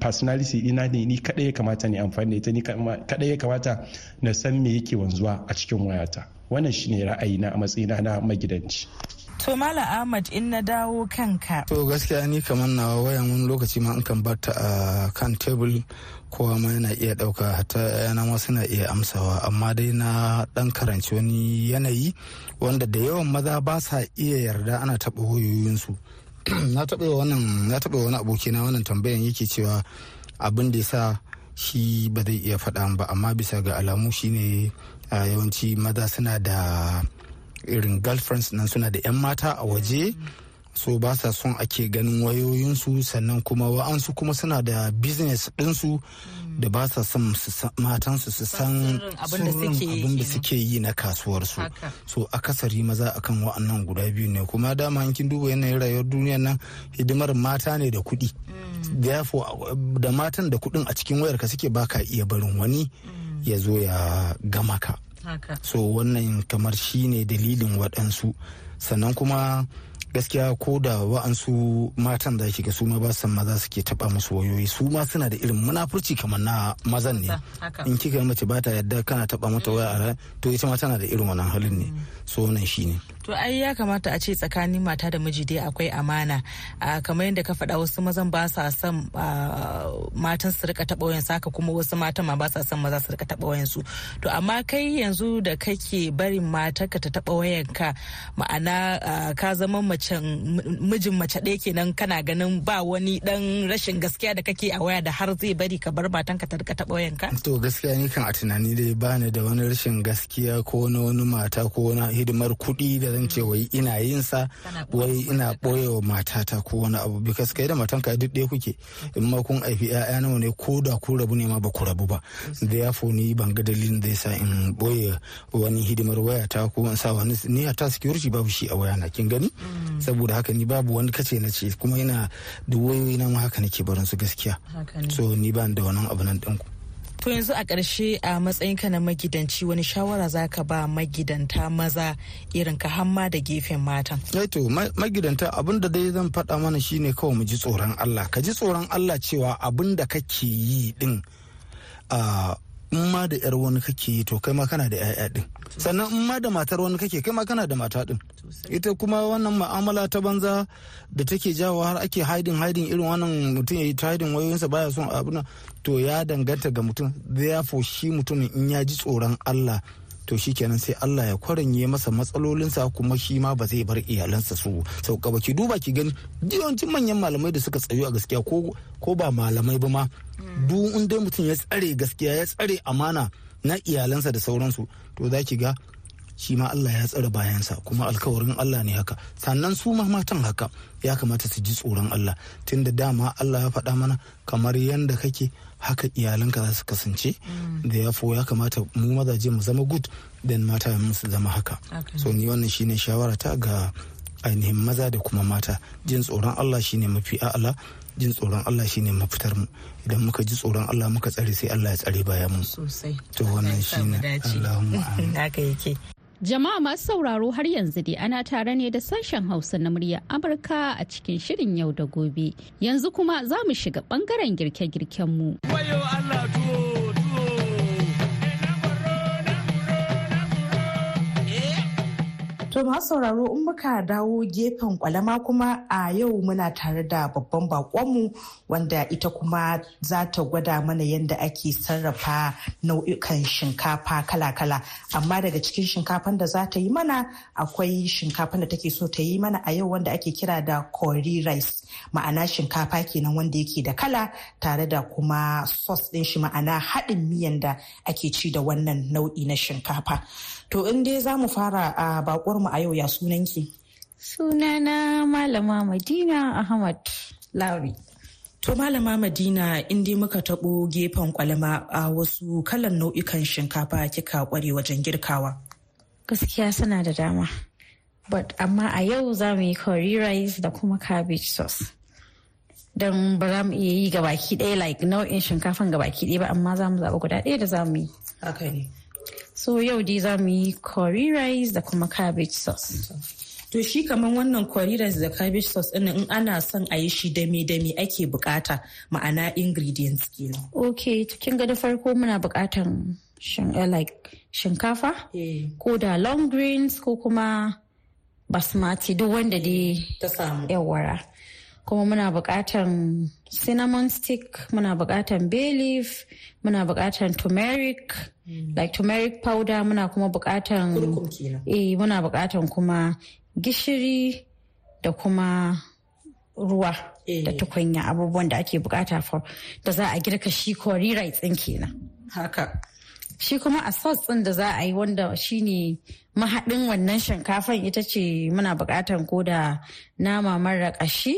personality 0.00 0.58
ina 0.68 0.86
ne 0.88 1.04
ni 1.04 1.18
kadai 1.18 1.46
ya 1.46 1.52
kamata 1.52 1.88
ne 1.88 1.98
amfani 1.98 2.30
da 2.30 2.36
ita 2.36 2.52
ni 2.52 2.62
kadai 2.62 3.30
ya 3.30 3.36
kamata 3.36 3.86
na 4.22 4.32
san 4.34 4.60
me 4.62 4.74
yake 4.74 4.96
wanzuwa 4.96 5.44
a 5.48 5.54
cikin 5.54 5.78
wayata. 5.86 6.37
Wannan 6.50 6.72
shine 6.72 7.04
ra'ayina 7.04 7.54
a 7.54 7.56
matsayina 7.58 8.00
na 8.02 8.20
magidanci 8.20 8.86
To 9.46 9.54
Mala 9.54 9.80
Ahmad 10.02 10.28
in 10.34 10.50
na 10.50 10.60
dawo 10.60 11.06
kanka. 11.08 11.62
To 11.70 11.86
gaskiya 11.86 12.26
ni 12.28 12.42
kamar 12.42 12.66
na 12.68 12.98
wayan 12.98 13.30
wani 13.30 13.46
lokaci 13.46 13.80
ma 13.80 13.94
in 13.94 14.02
kan 14.02 14.20
barta 14.20 14.50
a 14.50 15.10
kan 15.14 15.36
tebul 15.38 15.78
kowa 16.30 16.58
ma 16.58 16.68
yana 16.74 16.90
iya 16.98 17.14
ɗauka 17.14 17.54
hatta 17.54 17.78
yana 18.10 18.26
ma 18.26 18.36
suna 18.36 18.66
iya 18.66 18.90
amsawa 18.90 19.46
amma 19.46 19.74
dai 19.74 19.92
na 19.94 20.44
ɗan 20.54 20.72
karanci 20.74 21.14
wani 21.14 21.70
yanayi 21.70 22.12
wanda 22.60 22.86
da 22.86 22.98
yawan 22.98 23.30
maza 23.30 23.60
ba 23.60 23.80
sa 23.80 24.02
iya 24.18 24.38
yarda 24.50 24.82
ana 24.82 24.98
taɓa 24.98 25.22
wayoyinsu. 25.22 25.94
na 26.74 26.82
taɓa 26.84 27.06
wannan 27.22 27.68
na 27.70 27.78
taɓa 27.78 28.04
wani 28.10 28.16
abokina 28.18 28.62
wannan 28.66 28.82
tambayan 28.84 29.22
yake 29.22 29.46
cewa 29.46 29.82
abin 30.38 30.72
da 30.72 30.78
ya 30.78 30.84
sa 30.84 31.00
shi 31.54 32.08
ba 32.10 32.22
zai 32.26 32.42
iya 32.42 32.58
faɗa 32.58 32.96
ba 32.98 33.04
amma 33.06 33.34
bisa 33.34 33.62
ga 33.62 33.78
alamu 33.78 34.10
shine 34.10 34.72
yawanci 35.16 35.76
maza 35.76 36.08
suna 36.08 36.38
da 36.38 37.02
irin 37.66 38.00
girlfriends 38.02 38.52
nan 38.52 38.66
suna 38.68 38.90
da 38.90 38.98
'yan 39.04 39.14
mata 39.16 39.56
a 39.58 39.64
waje. 39.64 40.14
So 40.78 40.94
ba 40.98 41.10
sa 41.18 41.32
son 41.34 41.56
ake 41.58 41.88
ganin 41.90 42.22
wayoyinsu 42.22 43.02
sannan 43.02 43.42
kuma 43.42 43.66
wa'ansu 43.66 44.14
kuma 44.14 44.30
suna 44.34 44.62
da 44.62 44.90
business 44.94 45.50
ɗinsu 45.58 45.98
da 46.60 46.68
ba 46.68 46.86
sa 46.88 47.02
son 47.02 47.34
matansu 47.82 48.30
su 48.30 48.46
san 48.46 49.00
abin 49.18 50.16
da 50.16 50.24
suke 50.24 50.54
yi 50.54 50.78
na 50.78 50.92
kasuwarsu. 50.92 51.66
So 52.06 52.28
akasari 52.30 52.82
maza 52.84 53.10
akan 53.16 53.42
wa'annan 53.42 53.86
guda 53.86 54.06
biyu 54.14 54.30
ne. 54.30 54.46
Kuma 54.46 54.74
dama 54.74 55.02
kin 55.12 55.28
duba 55.28 55.50
yanayin 55.50 55.80
rayuwar 55.82 56.04
duniyar 56.06 56.38
nan 56.40 56.58
hidimar 56.96 57.34
mata 57.34 57.76
ne 57.78 57.90
da 57.90 57.98
kuɗi. 57.98 58.30
Da 59.02 60.10
matan 60.12 60.48
da 60.50 60.58
kuɗin 60.58 60.86
a 60.88 60.94
cikin 60.94 61.18
wayarka 61.20 61.48
suke 61.48 61.68
baka 61.72 62.02
iya 62.06 62.24
barin 62.24 62.54
wani. 62.58 62.88
Ya 63.44 63.56
zo 63.58 63.78
ya 63.78 64.34
gama 64.44 64.78
ka. 64.78 64.94
So 65.62 65.78
wannan 65.94 66.42
kamar 66.48 66.74
shi 66.76 67.08
ne 67.08 67.24
dalilin 67.24 67.76
waɗansu. 67.78 68.32
Sannan 68.78 69.14
kuma 69.14 69.66
gaskiya 70.14 70.56
ko 70.58 70.78
da 70.78 70.98
wa'ansu 71.04 71.92
matan 71.96 72.36
da 72.36 72.46
ga 72.48 72.72
su 72.72 72.84
ma 72.86 72.98
ba 72.98 73.12
san 73.12 73.30
maza 73.30 73.58
suke 73.58 73.82
taba 73.82 74.08
musu 74.08 74.34
wayoyi. 74.38 74.66
Su 74.68 74.84
ma 74.90 75.04
suna 75.04 75.28
da 75.28 75.36
irin 75.36 75.56
munafurci 75.56 76.16
kamar 76.16 76.40
na 76.40 76.74
mazan 76.84 77.20
ne. 77.20 77.28
In 77.86 77.96
kika 77.98 78.24
mace 78.24 78.44
ba 78.46 78.60
ta 78.64 78.70
yadda 78.70 79.04
kana 79.04 79.26
taba 79.26 79.48
mata 79.50 79.70
waya 79.70 80.10
a 80.10 80.16
to 80.40 80.50
ita 80.50 80.66
ma 80.66 80.76
tana 80.76 80.98
da 80.98 81.04
irin 81.04 81.26
wannan 81.28 81.50
halin 81.52 81.76
ne. 81.80 81.86
So 82.24 82.42
wannan 82.46 82.66
shine 82.66 83.00
to 83.24 83.32
ai 83.36 83.60
ya 83.60 83.74
kamata 83.74 84.08
a 84.14 84.18
ce 84.18 84.32
tsakanin 84.34 84.80
mata 84.80 85.06
da 85.12 85.18
miji 85.18 85.44
dai 85.44 85.60
akwai 85.68 85.88
amana. 86.00 86.42
Kamar 87.06 87.24
yadda 87.28 87.42
ka 87.46 87.52
faɗa 87.58 87.74
wasu 87.80 88.00
mazan 88.06 88.28
ba 88.34 88.42
sa 88.48 88.62
son 88.80 88.96
matan 90.22 90.52
su 90.52 90.66
riƙa 90.66 90.84
taɓa 90.88 91.04
wayan 91.06 91.22
saka 91.22 91.50
kuma 91.50 91.72
wasu 91.72 91.94
matan 91.96 92.24
ma 92.26 92.34
ba 92.40 92.46
sa 92.48 92.62
son 92.68 92.78
maza 92.82 92.98
su 93.00 93.12
riƙa 93.12 93.26
taɓa 93.30 93.44
wayan 93.50 93.66
su 93.72 93.80
to 94.22 94.28
amma 94.30 94.62
kai 94.70 94.84
yanzu 95.00 95.28
da 95.42 95.56
kake 95.56 96.10
barin 96.18 96.44
matarka 96.54 96.98
ta 97.02 97.08
taɓa 97.16 97.32
wayan 97.38 97.66
ka 97.78 97.88
ma'ana 98.38 99.34
ka 99.40 99.54
zama 99.54 99.78
mijin 99.88 101.14
mace 101.18 101.40
ɗaya 101.40 101.58
kenan 101.62 101.94
kana 101.94 102.22
ganin 102.22 102.60
ba 102.64 102.82
wani 102.82 103.20
dan 103.20 103.68
rashin 103.70 104.00
gaskiya 104.00 104.34
da 104.34 104.42
kake 104.42 104.70
a 104.72 104.78
waya 104.82 105.00
da 105.02 105.10
har 105.10 105.34
zai 105.40 105.54
bari 105.54 105.78
ka 105.78 105.90
bar 105.90 106.08
matanka 106.08 106.46
ta 106.46 106.56
riƙa 106.56 106.74
taɓa 106.84 106.92
wayan 106.94 107.16
ka 107.16 107.30
to 107.42 107.58
gaskiya 107.58 107.96
ni 107.96 108.08
kan 108.08 108.24
a 108.28 108.32
tunani 108.32 108.74
dai 108.74 108.94
ba 108.94 109.18
ni 109.18 109.30
da 109.30 109.42
wani 109.44 109.62
rashin 109.68 110.02
gaskiya 110.02 110.64
ko 110.64 110.88
na 110.88 111.00
wani 111.00 111.24
mata 111.24 111.68
ko 111.68 111.80
wani 111.94 112.14
hidimar 112.14 112.50
kuɗi 112.58 113.00
da 113.00 113.12
zan 113.12 113.28
ce 113.28 113.40
wai 113.42 113.68
ina 113.72 113.98
yin 113.98 114.22
sa 114.22 114.48
wai 114.92 115.20
ina 115.30 115.52
ɓoyewa 115.62 116.02
matata 116.02 116.62
ko 116.64 116.76
wani 116.78 116.96
abu. 116.96 117.20
Because 117.20 117.52
kai 117.52 117.66
da 117.66 117.74
matanka 117.74 118.16
duk 118.16 118.32
ɗaya 118.32 118.48
kuke. 118.48 118.74
In 119.16 119.24
ma 119.30 119.42
kun 119.42 119.60
haifi 119.60 119.88
ƴaƴa 119.88 120.20
nawa 120.20 120.38
ne 120.38 120.50
ko 120.56 120.80
da 120.80 120.96
ku 120.98 121.16
rabu 121.16 121.34
ne 121.36 121.46
ma 121.46 121.58
ba 121.60 121.70
ku 121.70 121.84
rabu 121.84 122.06
ba. 122.06 122.20
Da 122.62 122.76
ya 122.76 122.92
ni 123.12 123.34
ban 123.34 123.52
ga 123.54 123.62
dalilin 123.62 124.00
da 124.00 124.08
yasa 124.08 124.32
in 124.36 124.74
ɓoye 124.76 125.18
wani 125.52 125.82
hidimar 125.82 126.18
wayata 126.18 126.72
ko 126.74 126.86
in 126.86 126.96
sa 126.96 127.12
wani 127.12 127.34
ni 127.48 127.66
ta 127.74 127.88
security 127.88 128.30
babu 128.30 128.48
shi 128.48 128.68
a 128.70 128.76
waya 128.76 128.96
na 128.96 129.08
kin 129.08 129.28
gani? 129.28 129.50
Saboda 129.98 130.34
haka 130.34 130.52
ni 130.52 130.64
babu 130.64 130.94
wani 130.96 131.10
kace 131.10 131.38
na 131.40 131.48
ce 131.50 131.70
kuma 131.78 131.98
ina 131.98 132.28
duk 132.68 132.82
wayoyi 132.90 133.16
na 133.18 133.28
ma 133.28 133.40
haka 133.40 133.60
nake 133.60 133.82
barin 133.84 134.06
su 134.06 134.16
gaskiya 134.16 134.56
so 135.10 135.34
ni 135.36 135.52
ban 135.52 135.74
da 135.74 135.82
wannan 135.82 136.10
abu 136.10 136.24
nan 136.24 136.38
ɗinku. 136.40 136.64
To 137.20 137.30
yanzu 137.30 137.52
a 137.52 137.64
ƙarshe 137.64 138.18
a 138.22 138.38
matsayinka 138.38 138.88
na 138.90 139.00
magidanci 139.00 139.66
wani 139.66 139.82
shawara 139.82 140.28
za 140.30 140.46
ka 140.48 140.62
ba 140.62 140.86
magidanta 140.86 141.68
maza 141.70 142.16
irin 142.54 142.78
ka 142.78 142.88
hamma 142.88 143.28
da 143.28 143.38
gefen 143.40 143.80
matan? 143.80 144.20
to 144.46 144.60
magidanta 144.70 145.50
abin 145.50 145.80
da 145.80 145.88
dai 145.88 146.10
zan 146.12 146.30
faɗa 146.30 146.60
mana 146.62 146.78
shine 146.80 147.12
kawai 147.12 147.34
mu 147.36 147.44
ji 147.44 147.56
tsoron 147.56 147.94
Allah. 147.98 148.28
Ka 148.30 148.40
ji 148.40 148.52
tsoron 148.52 148.86
Allah 148.90 149.18
cewa 149.18 149.58
abin 149.58 149.96
da 149.96 150.06
kake 150.06 150.46
yi 150.46 150.92
din 150.98 151.20
in 152.90 153.10
ma 153.12 153.26
da 153.26 153.36
yar 153.36 153.54
wani 153.56 153.80
kake 153.80 154.08
yi 154.12 154.24
to 154.24 154.38
kai 154.40 154.52
ma 154.52 154.66
kana 154.66 154.88
da 154.88 154.96
'ya'ya 154.96 155.26
din 155.34 155.44
sannan 155.76 156.10
in 156.12 156.26
ma 156.26 156.38
da 156.40 156.48
matar 156.50 156.80
wani 156.80 156.98
kake 156.98 157.20
kai 157.24 157.32
ma 157.32 157.44
kana 157.44 157.66
da 157.66 157.74
mata 157.76 158.04
din 158.04 158.18
ita 158.70 158.94
kuma 158.94 159.18
wannan 159.30 159.54
ma'amala 159.60 160.08
ta 160.12 160.20
banza 160.20 160.66
da 161.16 161.22
take 161.24 161.52
jawo 161.54 161.82
har 161.84 161.96
ake 162.04 162.20
haidin 162.22 162.56
haidin 162.60 162.86
irin 162.88 163.06
wannan 163.10 163.32
mutum 163.54 163.76
ya 163.78 163.84
yi 163.86 163.94
ta 163.94 164.06
haidin 164.08 164.34
wayoyinsa 164.34 164.68
baya 164.68 164.90
son 164.90 165.08
abu 165.10 165.30
to 165.82 165.98
ya 166.00 166.24
danganta 166.24 166.70
ga 166.70 166.82
mutum. 166.82 167.12
Therefore 167.28 167.82
shi 167.82 168.10
mutumin 168.10 168.50
in 168.54 168.70
ya 168.70 168.84
ji 168.84 168.94
tsoron 168.96 169.36
Allah 169.46 169.80
to 170.28 170.36
shi 170.36 170.52
kenan 170.52 170.78
sai 170.78 170.94
Allah 171.00 171.24
ya 171.32 171.36
kwaranye 171.36 171.86
masa 171.88 172.10
matsalolinsa 172.12 172.84
kuma 172.92 173.16
shi 173.16 173.40
ma 173.40 173.54
ba 173.56 173.64
zai 173.66 173.82
bar 173.84 173.96
iyalansa 173.96 174.54
su 174.56 174.84
sauka 175.02 175.32
ba. 175.32 175.40
Ki 175.40 175.54
duba 175.56 175.78
ki 175.80 175.92
gani 175.96 176.12
yawancin 176.44 176.92
manyan 176.92 177.16
malamai 177.16 177.50
da 177.52 177.60
suka 177.60 177.80
tsayo 177.80 178.04
a 178.06 178.12
gaskiya 178.12 178.44
ko 178.44 178.76
ko 179.00 179.14
ba 179.16 179.32
malamai 179.32 179.80
ba 179.80 179.88
ma 179.88 180.02
duk 180.68 180.92
in 181.00 181.08
dai 181.08 181.18
mutum 181.18 181.48
ya 181.48 181.56
tsare 181.56 181.96
gaskiya 181.96 182.32
ya 182.36 182.44
tsare 182.46 182.76
amana 182.84 183.30
na 183.64 183.74
iyalansa 183.88 184.28
da 184.32 184.38
sauransu 184.38 184.84
to 185.16 185.28
za 185.32 185.40
ki 185.48 185.56
ga 185.56 185.72
shi 186.36 186.56
ma 186.60 186.68
Allah 186.68 186.92
ya 186.92 187.06
tsare 187.08 187.30
bayansa 187.32 187.80
kuma 187.80 188.04
alkawarin 188.12 188.52
Allah 188.60 188.84
ne 188.84 188.92
haka. 189.00 189.16
Sannan 189.40 189.72
su 189.74 189.96
ma 189.96 190.04
matan 190.04 190.44
haka 190.44 190.68
ya 191.02 191.16
kamata 191.16 191.48
su 191.48 191.64
ji 191.64 191.72
tsoron 191.72 192.12
Allah. 192.12 192.36
Tunda 192.68 192.92
dama 192.92 193.32
Allah 193.40 193.64
ya 193.64 193.70
faɗa 193.72 193.96
mana 193.96 194.20
kamar 194.44 194.76
yanda 194.76 195.16
kake 195.16 195.48
haka 195.78 196.08
iyalanka 196.14 196.60
za 196.66 196.74
su 196.74 196.84
kasance. 196.84 197.34
Da 197.84 197.96
ya 197.98 198.12
ya 198.12 198.44
kamata 198.44 198.80
mu 198.94 199.14
mazaje 199.14 199.50
mu 199.50 199.60
zama 199.62 199.84
good 199.84 200.08
dan 200.44 200.62
mata 200.64 200.90
mu 200.98 201.14
su 201.14 201.30
zama 201.30 201.50
haka. 201.50 201.78
So 202.16 202.32
ni 202.32 202.46
wannan 202.46 202.68
shine 202.70 202.96
shawara 202.96 203.36
ta 203.36 203.56
ga 203.56 203.92
ainihin 204.44 204.74
maza 204.76 205.10
da 205.10 205.18
kuma 205.18 205.42
mata. 205.42 205.78
Jin 206.06 206.22
tsoron 206.22 206.54
Allah 206.58 206.80
shine 206.82 207.06
mafi 207.08 207.38
a'ala 207.40 207.74
jin 208.18 208.32
tsoron 208.34 208.62
Allah 208.66 208.86
shine 208.86 209.12
mafitar 209.12 209.54
mu. 209.56 209.66
Idan 210.06 210.20
muka 210.26 210.42
ji 210.44 210.54
tsoron 210.54 210.88
Allah 210.88 211.08
muka 211.10 211.30
tsare 211.30 211.52
sai 211.54 211.68
Allah 211.70 211.90
ya 211.90 211.96
tsare 211.96 212.22
bayan 212.24 212.50
mu. 212.50 212.62
Sosai. 212.64 213.14
To 213.36 213.44
wannan 213.44 213.82
shine. 213.82 214.18
Allahumma 214.18 214.98
amin. 215.14 215.34
Haka 215.34 215.60
yake. 215.62 215.96
Jama'a 216.42 216.78
masu 216.80 217.04
sauraro 217.04 217.50
har 217.50 217.64
yanzu 217.64 218.02
dai 218.06 218.14
ana 218.16 218.44
tare 218.44 218.74
ne 218.76 218.90
da 218.90 218.98
sashen 219.00 219.48
Hausa 219.48 219.78
na 219.78 219.90
muryar 219.90 220.20
Amurka 220.30 220.94
a 221.00 221.04
cikin 221.04 221.38
shirin 221.40 221.76
yau 221.76 221.90
da 221.92 222.04
gobe. 222.06 222.54
Yanzu 222.80 223.12
kuma 223.12 223.44
za 223.44 223.56
mu 223.66 223.74
shiga 223.74 224.02
ɓangaren 224.08 224.54
girke-girkenmu. 224.56 225.58
To 232.78 232.84
masu 232.84 233.08
sauraro 233.08 233.46
in 233.56 233.64
muka 233.64 234.02
dawo 234.06 234.44
gefen 234.46 234.98
kwalama 234.98 235.40
kuma 235.44 235.84
a 235.90 236.12
yau 236.12 236.40
muna 236.40 236.72
tare 236.72 237.02
da 237.02 237.26
babban 237.26 237.68
bakonmu 237.68 238.32
wanda 238.68 239.04
ita 239.10 239.30
kuma 239.30 239.82
za 240.00 240.24
ta 240.30 240.44
gwada 240.44 240.80
mana 240.86 241.02
yadda 241.02 241.34
ake 241.40 241.72
sarrafa 241.72 242.54
nau'ikan 242.84 243.42
shinkafa 243.44 244.22
kala-kala. 244.28 244.80
Amma 245.12 245.42
daga 245.42 245.58
cikin 245.58 245.84
shinkafan 245.90 246.38
da 246.38 246.46
za 246.46 246.66
ta 246.70 246.78
yi 246.78 246.88
mana 246.88 247.26
akwai 247.56 248.06
shinkafan 248.06 248.60
da 248.60 248.66
take 248.66 248.90
so 248.92 249.08
ta 249.08 249.22
yi 249.22 249.38
mana 249.40 249.60
a 249.66 249.72
yau 249.72 249.90
wanda 249.90 250.12
ake 250.12 250.30
kira 250.30 250.64
da 250.64 250.82
curry 250.94 251.42
rice. 251.44 251.82
Ma'ana 252.14 252.46
shinkafa 252.46 253.02
kenan 253.10 253.34
wanda 253.34 253.58
yake 253.58 253.82
da 253.82 253.92
kala 253.94 254.30
tare 254.60 254.86
da 254.86 255.02
kuma 255.02 255.66
sauce 255.66 256.10
ɗin 256.12 256.24
shi 256.24 256.38
ma'ana 256.38 256.78
haɗin 256.78 257.26
miyan 257.28 257.58
da 257.60 257.76
ake 258.06 258.30
ci 258.30 258.52
da 258.52 258.60
wannan 258.60 259.10
nau'i 259.10 259.46
na 259.46 259.54
shinkafa. 259.56 260.22
To 260.70 260.84
in 260.86 261.02
dai 261.02 261.18
za 261.20 261.36
mu 261.36 261.48
fara 261.48 261.94
a 261.96 262.22
bakwar 262.22 262.60
mu 262.60 262.68
a 262.68 262.78
yau 262.80 262.92
ya 262.92 263.06
sunanki? 263.08 263.72
Sunana 264.20 265.24
Malama 265.24 265.80
Madina 265.86 266.60
Ahmad 266.60 266.98
Lauri. 267.54 267.94
To 268.60 268.72
Malama 268.74 269.16
Madina 269.16 269.84
in 269.88 270.04
dai 270.04 270.14
muka 270.14 270.40
taɓo 270.42 270.90
gefen 270.92 271.32
kwalama 271.32 271.86
a 271.90 272.10
wasu 272.16 272.62
kalan 272.68 272.98
nau'ikan 273.00 273.44
shinkafa 273.52 273.98
kika 274.14 274.44
kware 274.48 274.70
wajen 274.76 275.00
girkawa. 275.04 275.56
Gaskiya 276.26 276.74
suna 276.74 277.02
da 277.02 277.12
dama. 277.12 277.48
But 278.28 278.52
amma 278.58 278.90
a 278.94 279.00
yau 279.02 279.32
za 279.32 279.54
mu 279.54 279.62
yi 279.62 279.74
curry 279.74 280.16
rice 280.16 280.58
da 280.60 280.68
kuma 280.70 280.98
cabbage 280.98 281.48
sauce. 281.48 281.92
Don 282.94 283.38
ba 283.38 283.48
za 283.48 283.62
mu 283.64 283.72
iya 283.72 283.92
yi 284.04 284.10
gabaki 284.10 284.58
ɗaya 284.58 284.76
like 284.76 285.00
nau'in 285.00 285.40
shinkafan 285.40 285.90
gabaki 285.90 286.26
ɗaya 286.28 286.40
ba 286.40 286.46
amma 286.50 286.76
za 286.76 286.90
mu 286.90 286.98
zaɓi 287.00 287.20
guda 287.20 287.40
ɗaya 287.42 287.58
da 287.58 287.66
za 287.66 287.84
mu 287.86 287.96
yi. 287.96 288.08
Haka 288.42 288.70
ne. 288.70 288.90
So 289.58 289.70
yau 289.82 289.98
dai 290.02 290.18
za 290.22 290.32
mu 290.38 290.48
yi 290.48 290.72
curry 290.88 291.32
rice 291.32 291.72
da 291.72 291.80
kuma 291.80 292.06
cabbage 292.06 292.52
sauce. 292.64 293.10
To 293.72 293.82
shi 293.82 294.04
kamar 294.06 294.30
wannan 294.30 294.70
curry 294.72 294.96
rice 294.96 295.18
da 295.20 295.28
cabbage 295.38 295.66
sauce 295.66 295.90
ɗin 295.94 296.08
in 296.14 296.26
ana 296.30 296.60
son 296.60 296.86
a 296.90 296.96
yi 296.96 297.08
shi 297.08 297.30
dame-dame 297.36 297.90
ake 297.98 298.26
buƙata 298.30 298.80
ma'ana 299.12 299.52
ingredients 299.56 300.28
kenan. 300.34 300.62
Ok, 300.72 301.24
to 301.28 301.36
kin 301.42 301.56
ga 301.58 301.66
da 301.66 301.74
farko 301.74 302.14
muna 302.14 302.38
bukatan 302.40 303.16
like 303.90 304.14
shinkafa 304.52 305.12
ko 305.78 305.96
da 305.98 306.16
long 306.16 306.48
greens 306.48 307.00
ko 307.00 307.16
kuma 307.16 307.76
basmati 308.50 309.16
duk 309.16 309.30
wanda 309.32 309.58
dai 309.58 309.98
Ta 310.20 310.28
samu. 310.28 310.68
yawara. 310.68 311.18
Kuma 311.84 312.04
muna 312.06 312.30
bukatan 312.32 313.28
cinnamon 313.50 314.08
stick, 314.10 314.52
muna 314.72 314.96
bukatan 314.96 315.48
bay 315.50 315.72
leaf, 315.72 316.24
muna 316.64 316.86
bukatan 316.86 317.36
turmeric, 317.36 318.12
like 318.76 318.92
turmeric 318.92 319.42
powder, 319.42 319.82
muna 319.84 320.08
kuma 320.12 320.28
kenan. 321.30 321.62
eh 321.66 321.96
muna 321.96 322.22
bukatan 322.22 322.68
kuma 322.70 323.16
gishiri 323.58 324.44
da 325.02 325.12
kuma 325.12 325.76
ruwa 326.56 326.94
Eh. 327.28 327.44
da 327.44 327.52
tukunya 327.52 328.02
abubuwan 328.08 328.48
da 328.48 328.56
ake 328.58 328.78
buƙata 328.80 329.22
for 329.22 329.42
da 329.84 329.92
za 329.92 330.06
a 330.12 330.18
girka 330.18 330.50
shi 330.50 330.72
curry 330.74 331.14
rice 331.14 331.40
ɗin 331.40 331.54
kenan. 331.56 331.92
Haka. 332.32 332.80
Shi 333.38 333.58
kuma 333.58 333.82
a 333.86 333.92
sauce 333.92 334.26
ɗin 334.26 334.42
da 334.44 334.52
za 334.52 334.68
a 334.78 334.82
yi 334.84 334.92
wanda 334.92 335.34
shine 335.36 335.98
mahaɗin 336.36 336.88
wannan 336.90 337.18
shinkafan 337.20 337.84
ita 337.86 338.02
ce 338.02 338.50
muna 338.50 338.74
buƙatan 338.76 339.26
ko 339.28 339.42
da 339.42 339.78
nama 340.18 340.58
mara 340.58 340.92
ƙashi. 340.92 341.34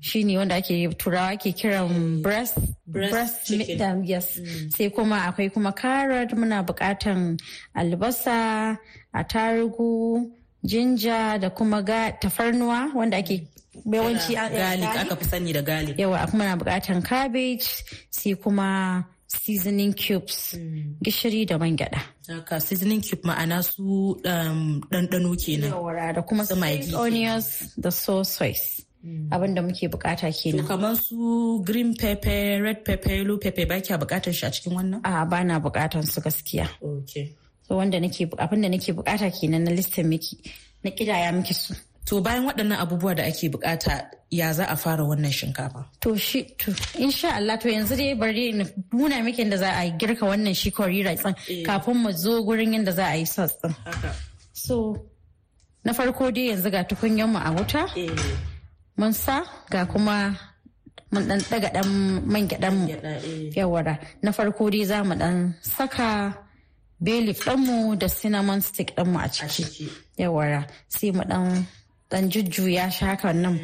Shine 0.00 0.36
wanda 0.38 0.56
ake 0.56 0.88
turawa 0.98 1.36
ke 1.38 1.52
kiran 1.54 2.22
breast 2.22 2.58
Breast 2.86 3.50
meat, 3.50 3.68
yes. 4.04 4.38
Sai 4.70 4.88
kuma 4.90 5.16
akwai 5.28 5.52
kuma 5.52 5.72
carrot 5.72 6.30
muna 6.30 6.64
buƙatan 6.66 7.38
albasa 7.76 8.78
atarugu 9.14 10.30
jinja 10.64 11.38
da 11.40 11.50
kuma 11.50 11.82
tafarnuwa 11.82 12.94
wanda 12.94 13.16
ake 13.18 13.46
yawanci 13.86 14.36
a- 14.36 14.50
Garlic 14.50 14.96
aka 15.04 15.16
fi 15.16 15.24
sani 15.24 15.52
da 15.52 15.62
garlic. 15.62 15.96
yawa 15.98 16.26
kuma 16.30 16.44
na 16.44 16.56
bukatan 16.56 17.02
cabbage 17.04 17.84
sai 18.10 18.34
kuma 18.34 19.04
seasoning 19.30 19.94
cubes. 19.94 20.56
Gishiri 21.04 21.46
da 21.46 21.58
man 21.58 21.76
gyada. 21.76 22.00
Haka 22.28 22.60
seasoning 22.60 23.00
cube 23.02 23.22
ma'ana 23.24 23.62
su 23.62 24.18
um, 24.24 24.80
ɗanɗano 24.90 25.30
kenan. 25.42 25.70
yawara 25.70 26.12
da 26.14 26.22
kuma 26.22 26.44
spring 26.44 26.94
onions 26.94 27.46
da 27.82 27.90
soy 27.90 28.22
sauce 28.24 28.82
abin 29.30 29.54
da 29.54 29.62
muke 29.62 29.88
buƙata 29.88 30.28
kenan. 30.32 30.66
kamar 30.66 30.96
su 30.96 31.62
green 31.64 31.94
pepper, 31.94 32.62
red 32.62 32.84
pepper, 32.84 33.12
yellow 33.12 33.38
pepper 33.38 33.66
ba 33.66 33.80
kya 33.80 33.98
buƙatar 33.98 34.32
shi 34.34 34.46
a 34.46 34.50
cikin 34.50 34.72
wannan? 34.74 35.00
a 35.04 35.24
ba 35.26 35.44
na 35.44 35.60
bukatan 35.60 36.04
su 36.06 36.20
gaskiya. 36.20 36.68
Okay. 36.82 37.34
so 37.66 37.76
wanda 37.76 37.98
nake 38.00 38.26
abin 38.38 38.62
da 38.62 38.68
nake 38.68 38.92
buƙata 38.92 39.30
kenan 39.30 39.64
na 39.64 39.70
listin 39.70 40.06
miki 40.08 40.36
na 40.84 40.90
kidaya 40.90 41.32
miki 41.34 41.54
su. 41.54 41.74
To 42.06 42.20
bayan 42.20 42.44
waɗannan 42.46 42.78
abubuwa 42.78 43.14
da 43.16 43.22
ake 43.24 43.48
buƙata 43.50 44.10
ya 44.30 44.52
za 44.52 44.64
a 44.66 44.76
fara 44.76 45.04
wannan 45.04 45.30
shinkafa? 45.32 45.84
to 46.00 46.16
shi 46.16 46.44
to 46.58 46.70
insha 46.98 47.34
Allah 47.34 47.58
to 47.58 47.68
yanzu 47.68 47.96
dai 47.96 48.14
bari 48.14 48.52
na 48.52 48.64
nuna 48.92 49.22
miki 49.22 49.44
da 49.44 49.56
za 49.56 49.70
a 49.74 49.90
girka 49.98 50.22
wannan 50.26 50.54
shi 50.54 50.70
curry 50.70 51.02
rice 51.02 51.22
din 51.22 51.64
kafin 51.66 51.96
mu 51.96 52.12
zo 52.12 52.42
gurin 52.44 52.72
yadda 52.74 52.92
za 52.92 53.04
a 53.10 53.16
yi 53.16 53.24
sauce 53.26 53.56
din 53.62 53.74
so 54.52 54.96
na 55.84 55.92
farko 55.92 56.30
dai 56.30 56.48
yanzu 56.50 56.70
ga 56.70 56.84
tukunyar 56.84 57.28
mu 57.28 57.38
a 57.38 57.50
wuta. 57.56 57.86
Mun 58.96 59.12
sa 59.12 59.42
ga 59.70 59.84
kuma 59.86 60.36
mun 61.12 61.26
dan 61.28 61.40
daga 61.50 61.68
dan 61.74 61.88
man 62.26 62.46
gyaɗan 62.48 62.74
mu. 62.78 62.86
Yawara 63.56 63.98
na 64.22 64.30
farko 64.32 64.70
dai 64.70 64.84
za 64.84 65.02
mu 65.04 65.14
dan 65.14 65.54
saka 65.62 66.34
bay 67.00 67.20
leaf 67.26 67.46
mu 67.56 67.96
da 67.96 68.06
cinnamon 68.08 68.60
stick 68.60 68.92
mu 69.06 69.18
a 69.18 69.26
ciki. 69.28 69.88
Yawara 70.18 70.66
sai 70.88 71.10
mu 71.10 71.24
dan 71.24 71.66
dan 72.10 72.28
jujjuya 72.32 72.90
shi 72.90 73.04
hakan 73.04 73.36
nan. 73.42 73.56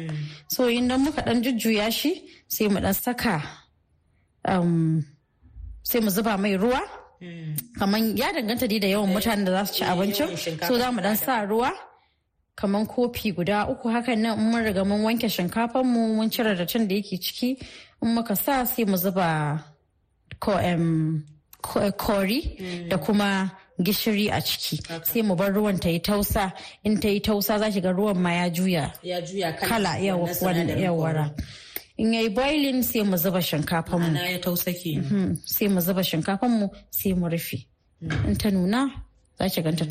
So 0.53 0.67
idan 0.69 0.99
muka 1.03 1.21
dan 1.27 1.43
jujjuya 1.43 1.91
shi 1.91 2.11
sai 2.47 2.67
mu 2.71 2.79
dan 2.79 2.93
saka 2.93 3.35
um, 4.47 5.03
sai 5.83 5.99
mu 6.03 6.09
zuba 6.09 6.37
mai 6.37 6.55
ruwa. 6.57 6.81
Kamar 7.79 7.99
ya 8.19 8.27
danganta 8.35 8.67
dai 8.69 8.79
da 8.83 8.87
yawan 8.93 9.09
mutanen 9.13 9.45
da 9.45 9.51
za 9.57 9.63
su 9.65 9.73
ci 9.77 9.83
abincin 9.83 10.29
so 10.67 10.77
za 10.77 10.91
mu 10.91 11.01
dan 11.01 11.15
sa 11.17 11.41
ruwa 11.49 11.71
kamar 12.55 12.85
kofi 12.85 13.33
guda 13.35 13.67
uku 13.71 13.87
hakan 13.89 14.19
nan. 14.21 14.39
In 14.39 14.51
mun 14.51 14.63
riga 14.63 14.83
mun 14.85 15.01
wanke 15.05 15.27
shinkafan 15.35 15.83
mu 15.85 16.15
mun 16.15 16.29
cire 16.29 16.53
dattin 16.59 16.87
da 16.87 16.95
yake 16.95 17.17
ciki 17.25 17.49
in 18.03 18.09
muka 18.15 18.35
sa 18.35 18.63
sai 18.65 18.83
mu 18.85 18.97
zuba 18.97 19.27
ko 20.39 20.51
em, 20.69 21.23
ko- 21.61 21.91
kori 21.97 22.39
da 22.89 22.97
kuma 22.97 23.49
gishiri 23.81 24.29
a 24.29 24.41
ciki. 24.41 24.81
Sai 25.05 25.21
mu 25.21 25.35
bar 25.35 25.51
ruwan 25.53 25.79
ta 25.79 25.89
yi 25.89 25.99
tausa. 25.99 26.53
In 26.83 26.99
ta 26.99 27.07
yi 27.07 27.19
tausa 27.19 27.59
za 27.59 27.69
ki 27.71 27.81
ga 27.81 27.91
ruwan 27.93 28.15
ma 28.17 28.29
ya 28.31 28.49
juya. 28.49 28.93
Ya 29.03 29.21
juya 29.21 29.57
kala. 29.57 29.97
Yawa 29.99 30.27
yawara 30.29 31.33
in 31.97 32.11
yayi 32.13 32.29
boiling 32.33 32.83
sai 32.83 33.01
mu 33.03 33.17
zuba 33.17 33.39
shinkafan 33.41 33.99
mu. 34.13 34.19
Ya 34.19 34.37
tausa 34.39 34.71
ke. 34.73 35.01
Mhm. 35.01 35.37
sai 35.45 35.67
mu 35.67 35.79
zuba 35.81 36.01
shinkafan 36.03 36.49
mu 36.59 36.67
sai 36.91 37.13
mu 37.13 37.27
rufe. 37.27 37.65
In 38.01 38.35
ta 38.35 38.49
nuna 38.49 38.91
za 39.39 39.49
ki 39.49 39.61
ganta 39.61 39.85